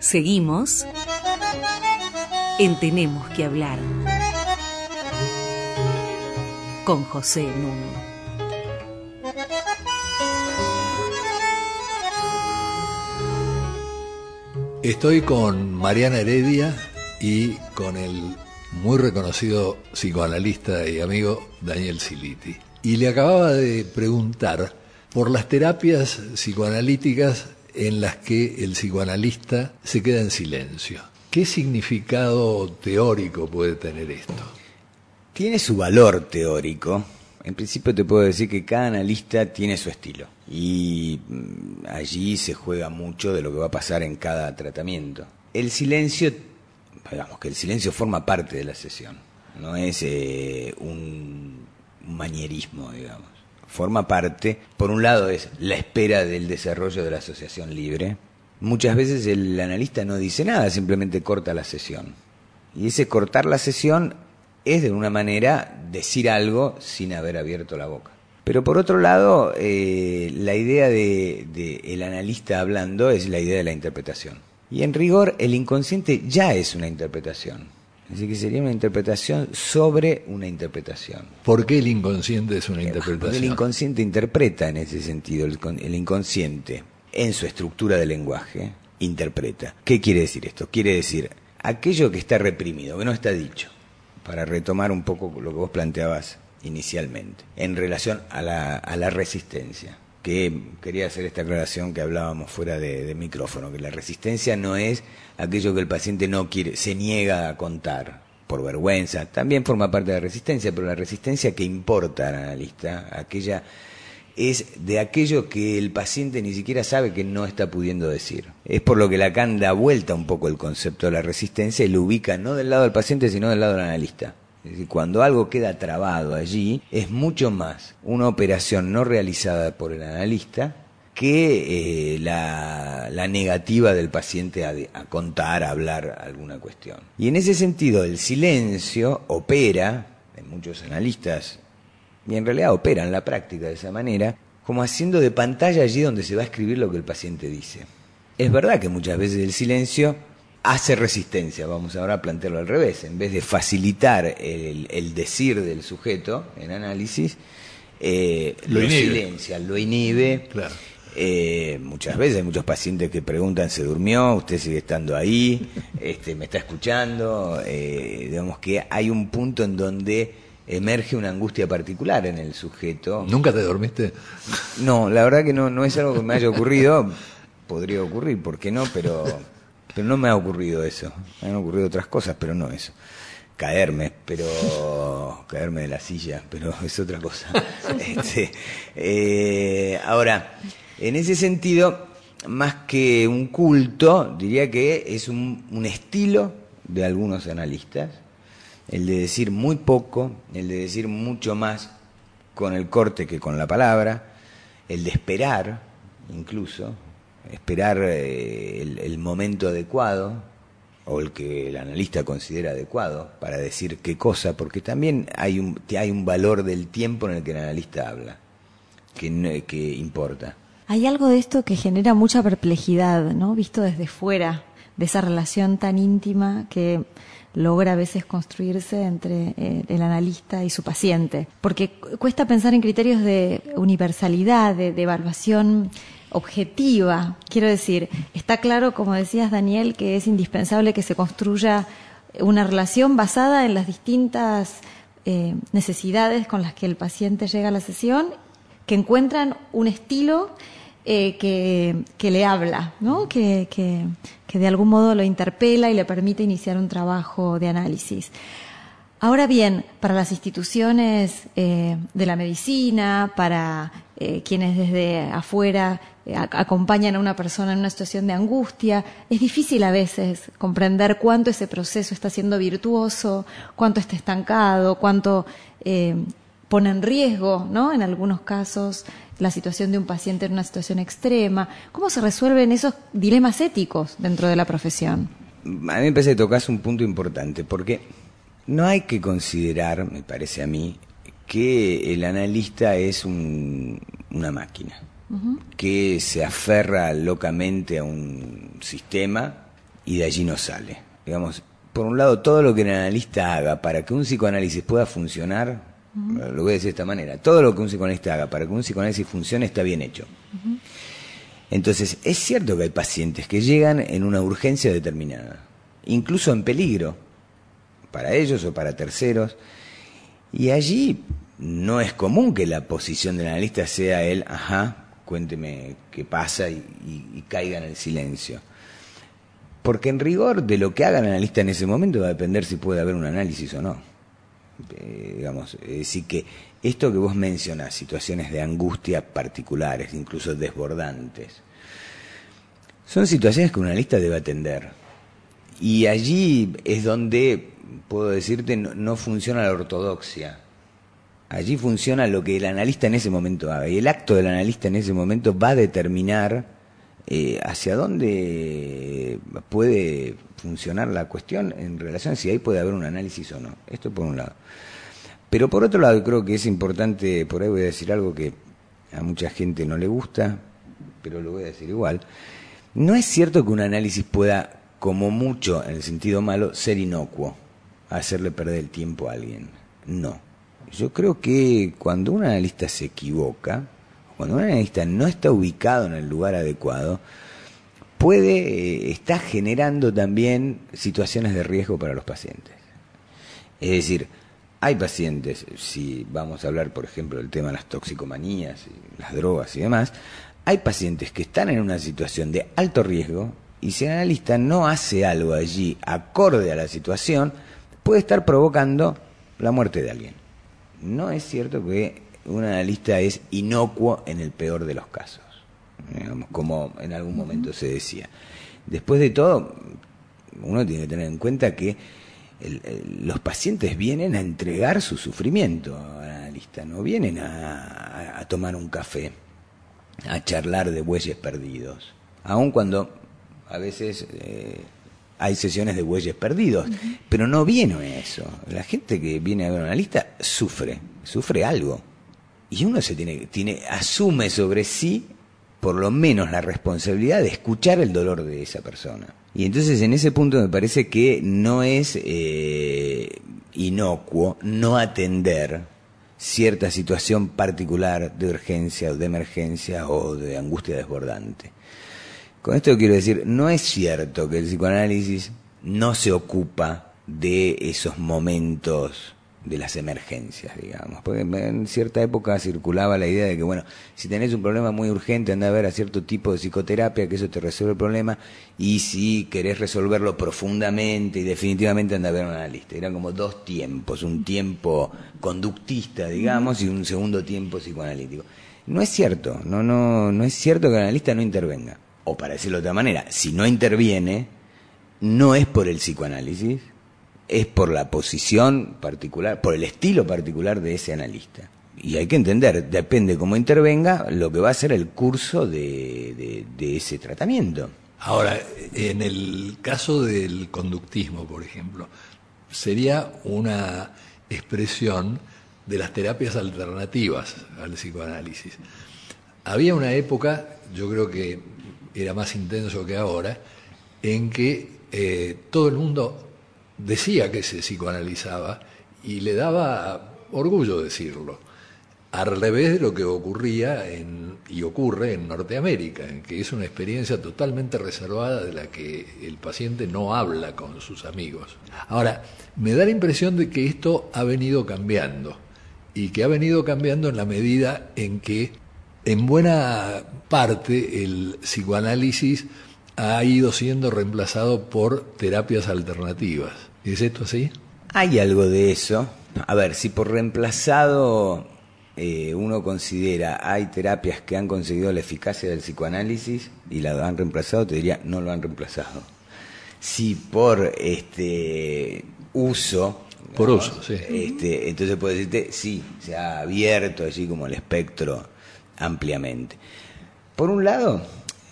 [0.00, 0.86] Seguimos
[2.58, 3.78] en Tenemos que hablar
[6.86, 8.15] con José Nuno.
[14.86, 16.72] Estoy con Mariana Heredia
[17.20, 18.36] y con el
[18.84, 22.56] muy reconocido psicoanalista y amigo Daniel Siliti.
[22.84, 24.76] Y le acababa de preguntar
[25.12, 31.02] por las terapias psicoanalíticas en las que el psicoanalista se queda en silencio.
[31.32, 34.34] ¿Qué significado teórico puede tener esto?
[35.32, 37.04] Tiene su valor teórico.
[37.46, 42.54] En principio te puedo decir que cada analista tiene su estilo y mm, allí se
[42.54, 45.24] juega mucho de lo que va a pasar en cada tratamiento.
[45.54, 46.32] El silencio,
[47.08, 49.18] digamos que el silencio forma parte de la sesión,
[49.60, 51.64] no es eh, un
[52.04, 53.28] manierismo, digamos.
[53.68, 58.16] Forma parte, por un lado es la espera del desarrollo de la asociación libre.
[58.58, 62.16] Muchas veces el analista no dice nada, simplemente corta la sesión.
[62.74, 64.16] Y ese cortar la sesión
[64.66, 68.10] es de una manera decir algo sin haber abierto la boca.
[68.44, 73.56] Pero por otro lado, eh, la idea del de, el analista hablando es la idea
[73.56, 74.38] de la interpretación.
[74.70, 77.68] Y en rigor, el inconsciente ya es una interpretación.
[78.12, 81.22] Así que sería una interpretación sobre una interpretación.
[81.44, 83.18] ¿Por qué el inconsciente es una interpretación?
[83.18, 85.44] Porque el inconsciente interpreta en ese sentido.
[85.44, 89.74] El, el inconsciente, en su estructura de lenguaje, interpreta.
[89.84, 90.68] ¿Qué quiere decir esto?
[90.70, 91.30] Quiere decir
[91.62, 93.70] aquello que está reprimido, que no está dicho.
[94.26, 99.10] Para retomar un poco lo que vos planteabas inicialmente, en relación a la, a la
[99.10, 99.98] resistencia.
[100.22, 104.76] Que quería hacer esta aclaración que hablábamos fuera de, de, micrófono, que la resistencia no
[104.76, 105.04] es
[105.38, 110.10] aquello que el paciente no quiere, se niega a contar por vergüenza, también forma parte
[110.10, 113.62] de la resistencia, pero la resistencia que importa al analista, aquella
[114.36, 118.46] es de aquello que el paciente ni siquiera sabe que no está pudiendo decir.
[118.64, 121.88] Es por lo que Lacan da vuelta un poco el concepto de la resistencia y
[121.88, 124.34] lo ubica no del lado del paciente, sino del lado del analista.
[124.64, 129.92] Es decir, cuando algo queda trabado allí, es mucho más una operación no realizada por
[129.92, 130.74] el analista
[131.14, 136.98] que eh, la, negativa del paciente a, a, contar, a hablar alguna cuestión.
[137.16, 140.06] Y en ese sentido, el silencio opera,
[140.36, 141.58] en muchos analistas,
[142.26, 146.00] y en realidad opera en la práctica de esa manera, como haciendo de pantalla allí
[146.00, 147.86] donde se va a escribir lo que el paciente dice.
[148.38, 150.16] Es verdad que muchas veces el silencio
[150.62, 155.62] hace resistencia, vamos ahora a plantearlo al revés, en vez de facilitar el, el decir
[155.62, 157.36] del sujeto en análisis,
[158.00, 160.48] eh, lo, lo silencia, lo inhibe.
[160.50, 160.74] Claro.
[161.18, 164.34] Eh, muchas veces hay muchos pacientes que preguntan, ¿se durmió?
[164.34, 165.70] ¿Usted sigue estando ahí?
[166.00, 167.60] Este, ¿Me está escuchando?
[167.64, 170.34] Eh, digamos que hay un punto en donde
[170.66, 173.24] emerge una angustia particular en el sujeto.
[173.28, 174.12] ¿Nunca te dormiste?
[174.78, 177.10] No, la verdad que no, no es algo que me haya ocurrido.
[177.66, 178.84] Podría ocurrir, ¿por qué no?
[178.92, 179.24] Pero
[179.96, 181.10] pero no me ha ocurrido eso.
[181.40, 182.92] Me han ocurrido otras cosas, pero no eso.
[183.56, 184.44] Caerme, pero
[185.48, 187.48] caerme de la silla, pero es otra cosa.
[187.98, 188.52] Este,
[188.94, 190.58] eh, ahora,
[190.98, 192.08] en ese sentido,
[192.46, 196.52] más que un culto, diría que es un, un estilo
[196.86, 198.10] de algunos analistas,
[198.88, 201.90] el de decir muy poco, el de decir mucho más
[202.54, 204.24] con el corte que con la palabra,
[204.88, 205.82] el de esperar,
[206.32, 206.94] incluso,
[207.50, 210.42] esperar eh, el, el, momento adecuado
[211.04, 215.80] o el que el analista considera adecuado para decir qué cosa, porque también hay un,
[215.96, 218.38] hay un valor del tiempo en el que el analista habla,
[219.14, 220.56] que, que importa.
[220.88, 223.54] Hay algo de esto que genera mucha perplejidad, ¿no?
[223.54, 224.64] Visto desde fuera,
[224.96, 227.04] de esa relación tan íntima que
[227.56, 231.48] logra a veces construirse entre eh, el analista y su paciente.
[231.62, 235.90] Porque cuesta pensar en criterios de universalidad, de, evaluación
[236.30, 237.36] objetiva.
[237.48, 241.86] Quiero decir, está claro, como decías Daniel, que es indispensable que se construya
[242.40, 244.80] una relación basada en las distintas
[245.24, 248.26] eh, necesidades con las que el paciente llega a la sesión,
[248.84, 250.50] que encuentran un estilo
[251.06, 253.28] eh, que, le habla, ¿no?
[253.28, 253.66] Que,
[254.46, 258.30] que de algún modo lo interpela y le permite iniciar un trabajo de análisis.
[259.18, 266.36] Ahora bien, para las instituciones eh, de la medicina, para eh, quienes desde afuera eh,
[266.36, 271.48] acompañan a una persona en una situación de angustia, es difícil a veces comprender cuánto
[271.48, 275.46] ese proceso está siendo virtuoso, cuánto está estancado, cuánto
[276.68, 277.92] pone en riesgo, ¿no?
[277.92, 279.04] En algunos casos,
[279.38, 281.68] la situación de un paciente en una situación extrema.
[281.92, 285.28] ¿Cómo se resuelven esos dilemas éticos dentro de la profesión?
[285.64, 288.00] a mí me parece que tocas un punto importante, porque
[288.68, 290.96] no hay que considerar, me parece a mí,
[291.44, 294.00] que el analista es un-
[294.30, 294.94] una máquina,
[295.76, 299.54] que se aferra locamente a un sistema
[300.04, 300.98] y de allí no sale.
[301.24, 305.04] Digamos, por un lado, todo lo que el analista haga para que un psicoanálisis pueda
[305.06, 308.66] funcionar, lo voy a decir de esta manera, todo lo que un psicoanalista haga para
[308.66, 310.24] que un psicoanálisis funcione está bien hecho.
[311.70, 315.64] Entonces, es cierto que hay pacientes que llegan en una urgencia determinada,
[316.04, 317.16] incluso en peligro,
[318.12, 319.56] para ellos o para terceros,
[320.52, 321.22] y allí
[321.58, 326.76] no es común que la posición del analista sea el, ajá, cuénteme qué pasa y,
[327.06, 328.60] y- y caiga en el silencio.
[329.82, 332.64] Porque en rigor de lo que haga el analista en ese momento va a depender
[332.64, 333.96] si puede haber un análisis o no.
[334.96, 336.44] Eh, digamos, es decir que
[336.82, 341.62] esto que vos mencionás, situaciones de angustia particulares, incluso desbordantes,
[343.06, 344.90] son situaciones que un analista debe atender.
[345.80, 347.70] Y allí es donde,
[348.08, 350.60] puedo decirte, no, no funciona la ortodoxia.
[351.48, 353.88] Allí funciona lo que el analista en ese momento haga.
[353.88, 356.66] Y el acto del analista en ese momento va a determinar
[357.28, 363.04] eh, hacia dónde puede funcionar la cuestión en relación a si ahí puede haber un
[363.04, 363.76] análisis o no.
[363.86, 364.54] Esto por un lado.
[365.50, 368.52] Pero por otro lado creo que es importante, por ahí voy a decir algo que
[369.12, 370.58] a mucha gente no le gusta,
[371.22, 372.20] pero lo voy a decir igual.
[372.94, 377.56] No es cierto que un análisis pueda, como mucho en el sentido malo, ser inocuo,
[378.10, 379.68] hacerle perder el tiempo a alguien.
[380.06, 380.40] No.
[380.92, 383.84] Yo creo que cuando un analista se equivoca,
[384.36, 387.20] cuando un analista no está ubicado en el lugar adecuado,
[388.18, 392.74] puede, eh, está generando también situaciones de riesgo para los pacientes.
[393.80, 394.28] Es decir,
[394.80, 398.84] hay pacientes, si vamos a hablar, por ejemplo, del tema de las toxicomanías,
[399.18, 400.12] las drogas y demás,
[400.64, 404.86] hay pacientes que están en una situación de alto riesgo y si el analista no
[404.86, 407.52] hace algo allí acorde a la situación,
[408.02, 409.16] puede estar provocando
[409.58, 410.34] la muerte de alguien.
[411.02, 415.40] No es cierto que un analista es inocuo en el peor de los casos,
[416.14, 418.28] digamos, como en algún momento se decía.
[418.86, 419.74] Después de todo,
[420.62, 421.96] uno tiene que tener en cuenta que
[422.60, 428.40] el- el- los pacientes vienen a entregar su sufrimiento al analista, no vienen a, a-
[428.40, 429.32] a tomar un café,
[430.28, 433.10] a charlar de bueyes perdidos, aun cuando
[433.68, 434.80] a veces eh,
[435.38, 436.86] hay sesiones de bueyes perdidos,
[437.28, 438.44] pero no viene a eso.
[438.68, 442.00] La gente que viene a ver a un analista sufre, sufre algo,
[442.70, 445.26] y uno se tiene, tiene, asume sobre sí
[445.86, 449.28] por lo menos la responsabilidad de escuchar el dolor de esa persona.
[449.54, 453.28] Y entonces en ese punto me parece que no es eh,
[453.74, 455.82] inocuo no atender
[456.36, 461.70] cierta situación particular de urgencia o de emergencia o de angustia desbordante.
[462.62, 465.52] Con esto quiero decir, no es cierto que el psicoanálisis
[465.84, 469.35] no se ocupa de esos momentos
[469.66, 471.20] de las emergencias, digamos.
[471.22, 475.10] Porque en cierta época circulaba la idea de que, bueno, si tenés un problema muy
[475.10, 478.38] urgente, anda a ver a cierto tipo de psicoterapia, que eso te resuelve el problema,
[478.78, 482.96] y si querés resolverlo profundamente y definitivamente, anda a ver a un analista.
[482.96, 485.10] Eran como dos tiempos, un tiempo
[485.40, 488.44] conductista, digamos, y un segundo tiempo psicoanalítico.
[488.86, 491.98] No es cierto, no, no, no es cierto que el analista no intervenga.
[492.24, 494.46] O para decirlo de otra manera, si no interviene,
[495.20, 496.80] no es por el psicoanálisis,
[497.48, 501.70] es por la posición particular, por el estilo particular de ese analista.
[501.96, 506.64] Y hay que entender, depende cómo intervenga, lo que va a ser el curso de,
[506.78, 507.88] ese tratamiento.
[508.20, 508.58] Ahora,
[508.94, 512.08] en el caso del conductismo, por ejemplo,
[512.70, 514.10] sería una
[514.50, 515.38] expresión
[515.86, 518.74] de las terapias alternativas al psicoanálisis.
[519.64, 521.60] Había una época, yo creo que
[522.14, 523.58] era más intenso que ahora,
[524.22, 526.45] en que eh, todo el mundo
[526.98, 528.80] decía que se psicoanalizaba
[529.22, 531.58] y le daba orgullo decirlo.
[532.32, 536.84] Al revés de lo que ocurría en, y ocurre en Norteamérica, en que es una
[536.84, 541.76] experiencia totalmente reservada de la que el paciente no habla con sus amigos.
[542.08, 542.42] Ahora,
[542.76, 545.56] me da la impresión de que esto ha venido cambiando
[546.14, 548.72] y que ha venido cambiando en la medida en que
[549.24, 552.66] en buena parte el psicoanálisis
[553.16, 556.72] ha ido siendo reemplazado por terapias alternativas.
[557.06, 557.70] ¿Es esto así?
[558.14, 559.28] Hay algo de eso.
[559.66, 561.66] A ver, si por reemplazado
[562.16, 567.36] eh, uno considera hay terapias que han conseguido la eficacia del psicoanálisis y la han
[567.36, 569.22] reemplazado, te diría no lo han reemplazado.
[570.00, 573.22] Si por este uso
[573.54, 574.14] Por uso, sí.
[574.28, 578.46] este, entonces puedo decirte, sí, se ha abierto allí como el espectro
[578.98, 579.76] ampliamente.
[580.56, 581.24] Por un lado,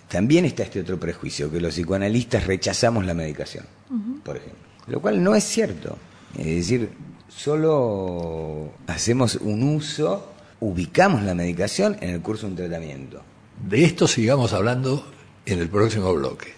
[0.07, 3.65] también está este otro prejuicio, que los psicoanalistas rechazamos la medicación.
[4.23, 4.64] por ejemplo.
[4.87, 5.97] Lo cual no es cierto.
[6.37, 6.91] Es decir,
[7.27, 13.21] solo hacemos un uso, ubicamos la medicación en el curso de un tratamiento.
[13.67, 15.05] De esto sigamos hablando
[15.45, 16.54] en el próximo bloque.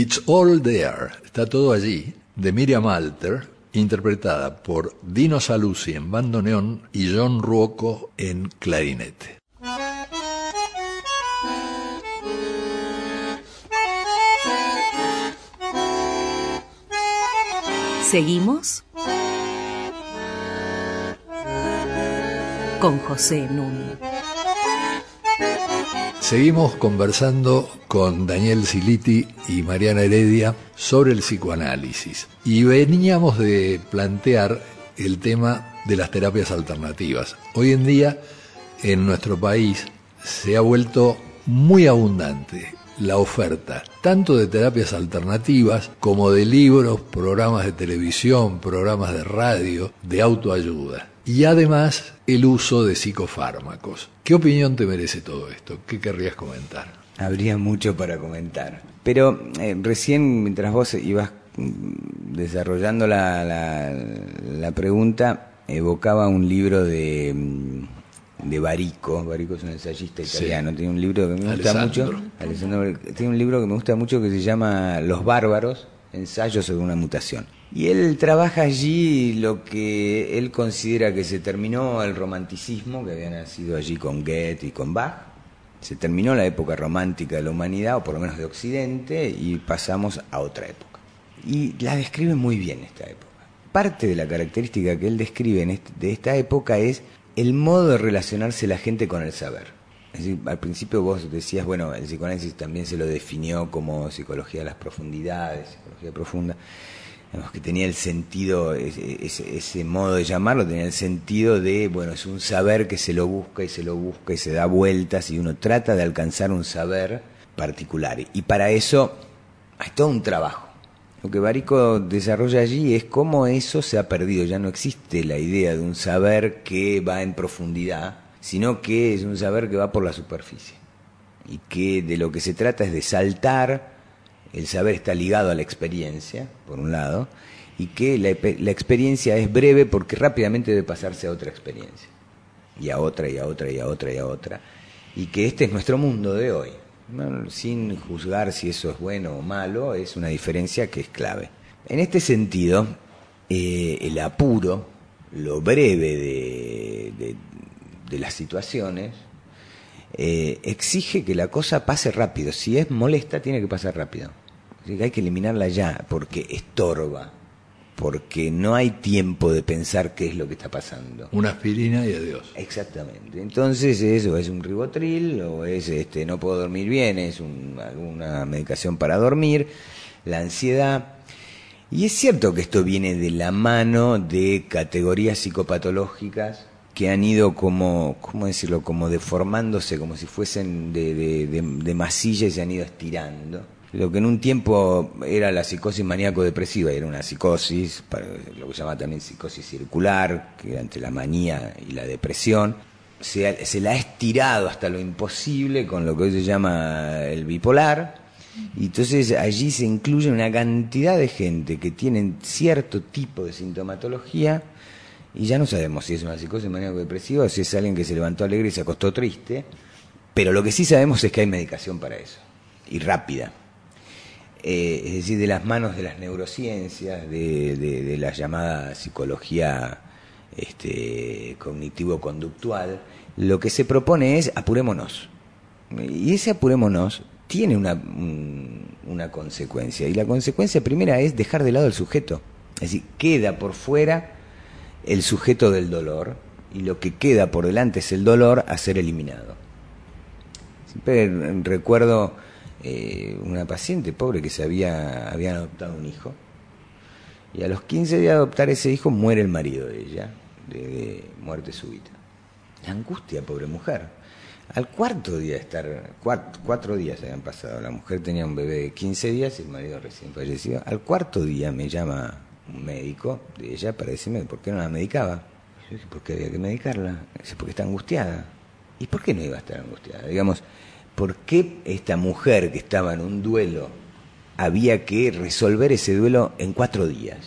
[0.00, 6.82] It's All There, está todo allí, de Miriam Alter, interpretada por Dino Saluzzi en bandoneón
[6.92, 9.38] y John Ruoco en clarinete.
[18.04, 18.84] Seguimos
[22.80, 24.07] con José Núñez.
[26.28, 32.26] Seguimos conversando con Daniel Siliti y Mariana Heredia sobre el psicoanálisis.
[32.44, 34.60] Y veníamos de plantear
[34.98, 37.34] el tema de las terapias alternativas.
[37.54, 38.20] Hoy en día,
[38.82, 39.86] en nuestro país,
[40.22, 41.16] se ha vuelto
[41.46, 49.14] muy abundante la oferta, tanto de terapias alternativas como de libros, programas de televisión, programas
[49.14, 51.08] de radio, de autoayuda.
[51.28, 54.08] Y además el uso de psicofármacos.
[54.24, 55.80] ¿Qué opinión te merece todo esto?
[55.86, 56.90] ¿Qué querrías comentar?
[57.18, 58.80] Habría mucho para comentar.
[59.02, 67.34] Pero eh, recién, mientras vos ibas mm, desarrollando la, la, pregunta, evocaba un libro de,
[67.36, 69.22] mm, de Barico.
[69.22, 70.74] Barico es un ensayista italiano.
[70.74, 72.10] Tiene un libro que me gusta mucho.
[73.14, 76.96] tiene un libro que me gusta mucho que se llama Los bárbaros, ensayos sobre una
[76.96, 77.57] mutación.
[77.74, 83.30] Y él trabaja allí lo que él considera que se terminó el romanticismo, que había
[83.30, 85.26] nacido allí con Goethe y con Bach.
[85.80, 89.56] Se terminó la época romántica de la humanidad, o por lo menos de Occidente, y
[89.56, 90.98] pasamos a otra época.
[91.46, 93.26] Y la describe muy bien esta época.
[93.70, 97.02] Parte de la característica que él describe de esta época es
[97.36, 99.78] el modo de relacionarse la gente con el saber.
[100.46, 104.74] Al principio vos decías, bueno, el psicoanálisis también se lo definió como psicología de las
[104.74, 106.56] profundidades, psicología profunda
[107.52, 112.40] que tenía el sentido, ese, modo de llamarlo, tenía el sentido de, bueno, es un
[112.40, 115.56] saber que se lo busca y se lo busca y se da vueltas y uno
[115.56, 117.22] trata de alcanzar un saber
[117.54, 118.18] particular.
[118.32, 119.14] Y para eso
[119.78, 120.68] hay todo un trabajo.
[121.22, 124.44] Lo que Barico desarrolla allí es cómo eso se ha perdido.
[124.44, 129.24] Ya no existe la idea de un saber que va en profundidad, sino que es
[129.24, 130.76] un saber que va por la superficie.
[131.48, 133.97] Y que de lo que se trata es de saltar
[134.52, 137.28] el saber está ligado a la experiencia, por un lado,
[137.78, 142.08] y que la, experiencia es breve porque rápidamente debe pasarse a otra experiencia,
[142.80, 144.60] y a otra, y a otra, y a otra, y a otra,
[145.14, 146.70] y que este es nuestro mundo de hoy.
[147.48, 151.50] sin juzgar si eso es bueno o malo, es una diferencia que es clave.
[151.88, 152.86] En este sentido,
[153.48, 154.86] eh, el apuro,
[155.32, 157.34] lo breve de,
[158.10, 159.14] de las situaciones,
[160.14, 162.52] eh, exige que la cosa pase rápido.
[162.52, 164.30] Si es molesta, tiene que pasar rápido.
[164.86, 167.32] hay que eliminarla ya, porque estorba,
[167.94, 171.28] porque no hay tiempo de pensar qué es lo que está pasando.
[171.32, 172.52] Una aspirina y adiós.
[172.54, 173.40] Exactamente.
[173.40, 178.96] Entonces eso es un ribotril o es este no puedo dormir bien, es alguna medicación
[178.96, 179.68] para dormir,
[180.24, 181.14] la ansiedad.
[181.90, 186.67] Y es cierto que esto viene de la mano de categorías psicopatológicas
[186.98, 192.50] que han ido como, ¿cómo decirlo?, como deformándose, como si fuesen de, de, masilla y
[192.50, 193.64] se han ido estirando.
[193.92, 198.02] Lo que en un tiempo era la psicosis maníaco-depresiva, era una psicosis,
[198.58, 202.74] lo que se llama también psicosis circular, que era entre la manía y la depresión,
[203.20, 207.44] se, se la ha estirado hasta lo imposible con lo que hoy se llama el
[207.44, 208.16] bipolar,
[208.76, 214.64] y entonces allí se incluye una cantidad de gente que tienen cierto tipo de sintomatología,
[215.34, 218.44] y ya no sabemos si es una psicosis maníaco-depresiva si es alguien que se levantó
[218.44, 219.64] alegre y se acostó triste,
[220.34, 222.38] pero lo que sí sabemos es que hay medicación para eso,
[222.88, 223.52] y rápida.
[224.62, 230.00] Eh, es decir, de las manos de las neurociencias, de, la llamada psicología
[230.56, 233.00] este, cognitivo-conductual,
[233.36, 235.28] lo que se propone es apurémonos.
[236.08, 238.00] Y ese apurémonos tiene una,
[239.06, 242.40] una consecuencia, y la consecuencia primera es dejar de lado el sujeto.
[242.76, 244.37] Es decir, queda por fuera
[245.08, 246.36] el sujeto del dolor
[246.72, 249.56] y lo que queda por delante es el dolor a ser eliminado.
[250.86, 251.30] Siempre
[251.62, 252.34] recuerdo
[252.82, 256.34] eh, una paciente pobre que se había, había adoptado un hijo
[257.54, 260.30] y a los 15 días de adoptar ese hijo muere el marido de ella,
[260.68, 262.10] de, muerte súbita.
[262.84, 264.02] La angustia, pobre mujer.
[264.74, 268.82] Al cuarto día de estar, cuatro, cuatro días habían pasado, la mujer tenía un bebé
[268.82, 270.82] de 15 días y el marido recién fallecido.
[270.84, 274.88] Al cuarto día me llama un médico de ella para decirme por qué no la
[274.88, 275.42] medicaba.
[275.88, 277.22] Yo dije, ¿por qué había que medicarla?
[277.40, 278.46] Dice, porque está angustiada.
[278.98, 280.26] ¿Y por qué no iba a estar angustiada?
[280.26, 280.62] Digamos,
[281.14, 283.88] ¿por qué esta mujer que estaba en un duelo
[284.56, 287.38] había que resolver ese duelo en cuatro días?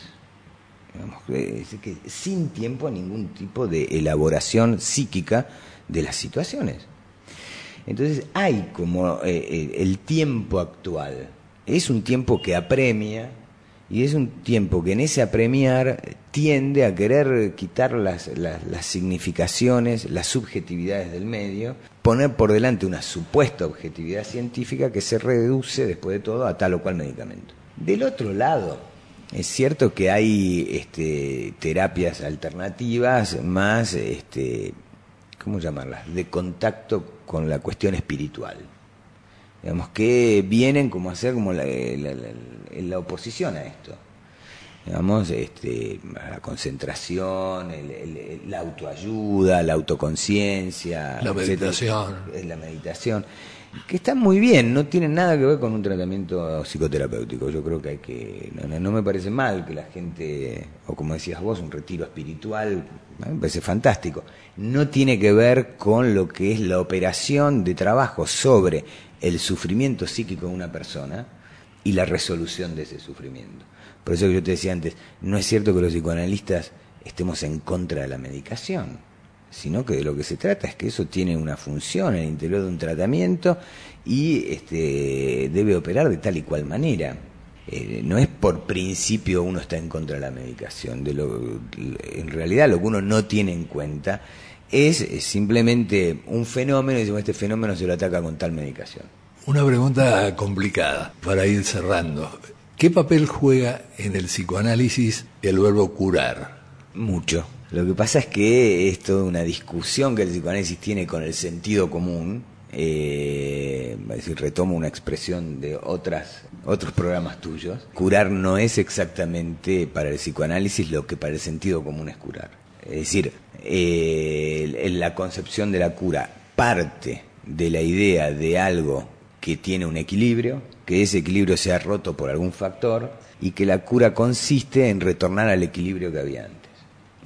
[0.94, 5.48] Digamos, que sin tiempo a ningún tipo de elaboración psíquica
[5.88, 6.88] de las situaciones.
[7.86, 11.30] Entonces hay como eh, eh, el tiempo actual,
[11.66, 13.32] es un tiempo que apremia,
[13.92, 20.10] y es un tiempo que en ese apremiar tiende a querer quitar las, las, significaciones,
[20.10, 26.16] las subjetividades del medio, poner por delante una supuesta objetividad científica que se reduce después
[26.16, 27.54] de todo a tal o cual medicamento.
[27.76, 28.80] Del otro lado,
[29.34, 34.74] Es cierto que hay este, terapias alternativas más, este,
[35.42, 38.58] ¿cómo llamarlas?, de contacto con la cuestión espiritual.
[39.64, 42.14] Digamos, que vienen como a ser como la, la,
[42.98, 43.96] oposición a esto.
[44.86, 47.72] Digamos, este, la concentración,
[48.48, 51.22] la autoayuda, la autoconciencia.
[51.22, 52.16] La meditación.
[52.46, 53.26] la meditación
[53.88, 57.50] que están muy bien, no tienen nada que ver con un tratamiento psicoterapéutico.
[57.50, 58.52] Yo creo que hay que.
[58.68, 62.84] No, me parece mal que la gente, o como decías vos, un retiro espiritual,
[63.20, 64.24] me parece fantástico.
[64.58, 68.84] No tiene que ver con lo que es la operación de trabajo sobre
[69.22, 71.26] el sufrimiento psíquico de una persona
[71.84, 73.66] y la resolución de ese sufrimiento.
[74.04, 76.72] Por eso que yo te decía antes, no es cierto que los psicoanalistas
[77.04, 79.00] estemos en contra de la medicación
[79.52, 82.30] sino que de lo que se trata es que eso tiene una función en el
[82.30, 83.58] interior de un tratamiento
[84.06, 87.18] y este, debe operar de tal y cual manera.
[87.68, 92.28] Eh, no es por principio uno está en contra de la medicación, de lo, en
[92.30, 94.22] realidad lo que uno no tiene en cuenta
[94.72, 99.21] es, simplemente un fenómeno y decimos este fenómeno se lo ataca con tal medicación.
[99.46, 102.40] Una pregunta complicada para ir cerrando.
[102.78, 106.62] ¿Qué papel juega en el psicoanálisis el verbo curar?
[106.94, 111.24] Mucho lo que pasa es que es toda una discusión que el psicoanálisis tiene con
[111.24, 112.44] el sentido común.
[112.74, 117.80] Eh, decir, retomo una expresión de otras, otros programas tuyos.
[117.94, 122.52] Curar no es exactamente para el psicoanálisis lo que para el sentido común es curar.
[122.84, 123.32] Es decir,
[123.64, 129.08] eh, la concepción de la cura parte de la idea de algo
[129.42, 133.12] que tiene un equilibrio, que ese equilibrio sea roto por algún factor
[133.42, 136.70] y que la cura consiste en retornar al equilibrio que había antes.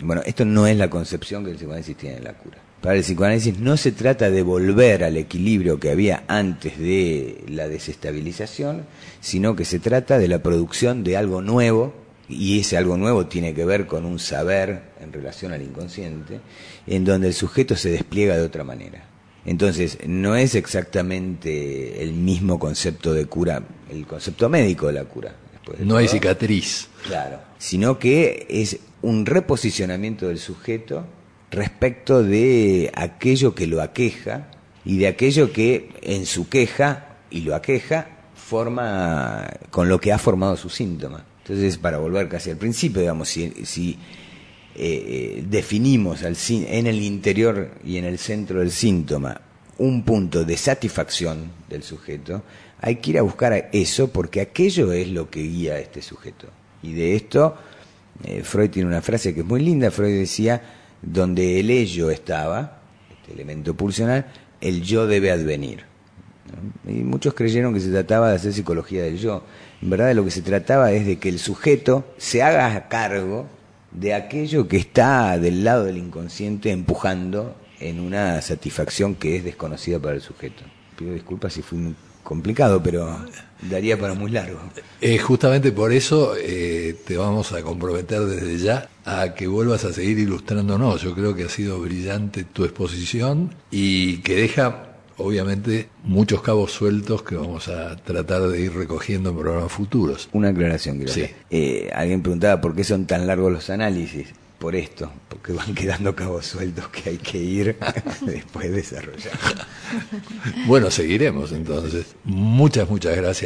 [0.01, 2.57] Bueno, esto no es la concepción que el psicoanálisis tiene de la cura.
[2.82, 7.68] Para el psicoanálisis no se trata de volver al equilibrio que había antes de la
[7.68, 8.86] desestabilización,
[9.22, 11.93] sino que se trata de la producción de algo nuevo,
[12.30, 16.39] y ese algo nuevo tiene que ver con un saber en relación al inconsciente,
[16.88, 19.14] en donde el sujeto se despliega de otra manera.
[19.46, 25.36] Entonces, no es exactamente el mismo concepto de cura, el concepto médico de la cura.
[25.80, 26.89] no hay cicatriz.
[27.06, 31.06] Claro, sino que es un reposicionamiento del sujeto
[31.52, 34.48] respecto de aquello que lo aqueja
[34.84, 40.18] y de aquello que en su queja y lo aqueja forma con lo que ha
[40.18, 41.24] formado su síntoma.
[41.43, 44.00] Entonces, para volver casi al principio, digamos, si, si
[44.76, 49.41] eh, eh, definimos en el interior y en el centro del síntoma
[49.78, 52.43] un punto de satisfacción del sujeto,
[52.82, 56.47] hay que ir a buscar eso porque aquello es lo que guía a este sujeto.
[56.82, 57.55] Y de esto
[58.23, 60.61] eh, Freud tiene una frase que es muy linda, Freud decía,
[61.01, 62.80] donde el ello estaba,
[63.11, 64.28] este elemento pulsional,
[64.61, 65.84] el yo debe advenir.
[66.88, 69.43] Y muchos creyeron que se trataba de hacer psicología del yo.
[69.82, 73.47] En verdad de lo que se trataba es de que el sujeto se haga cargo
[74.00, 80.00] de aquello que está del lado del inconsciente empujando en una satisfacción que es desconocida
[80.00, 80.64] para el sujeto.
[80.98, 83.18] Pido disculpas si fui muy complicado, pero
[83.62, 84.60] daría para muy largo.
[85.02, 89.93] Eh, justamente por eso eh, te vamos a comprometer desde ya a que vuelvas a
[89.93, 91.02] seguir ilustrándonos.
[91.02, 97.24] Yo creo que ha sido brillante tu exposición y que deja obviamente muchos cabos sueltos
[97.24, 100.30] que vamos a tratar de ir recogiendo en programas futuros.
[100.34, 101.32] Una aclaración, gracias.
[101.49, 104.28] Eh, alguien preguntaba por qué son tan largos los análisis
[104.59, 107.78] por esto, porque van quedando cabos sueltos que hay que ir
[108.22, 109.34] después desarrollar.
[110.66, 112.16] Bueno, seguiremos entonces.
[112.24, 113.43] Muchas, muchas gracias.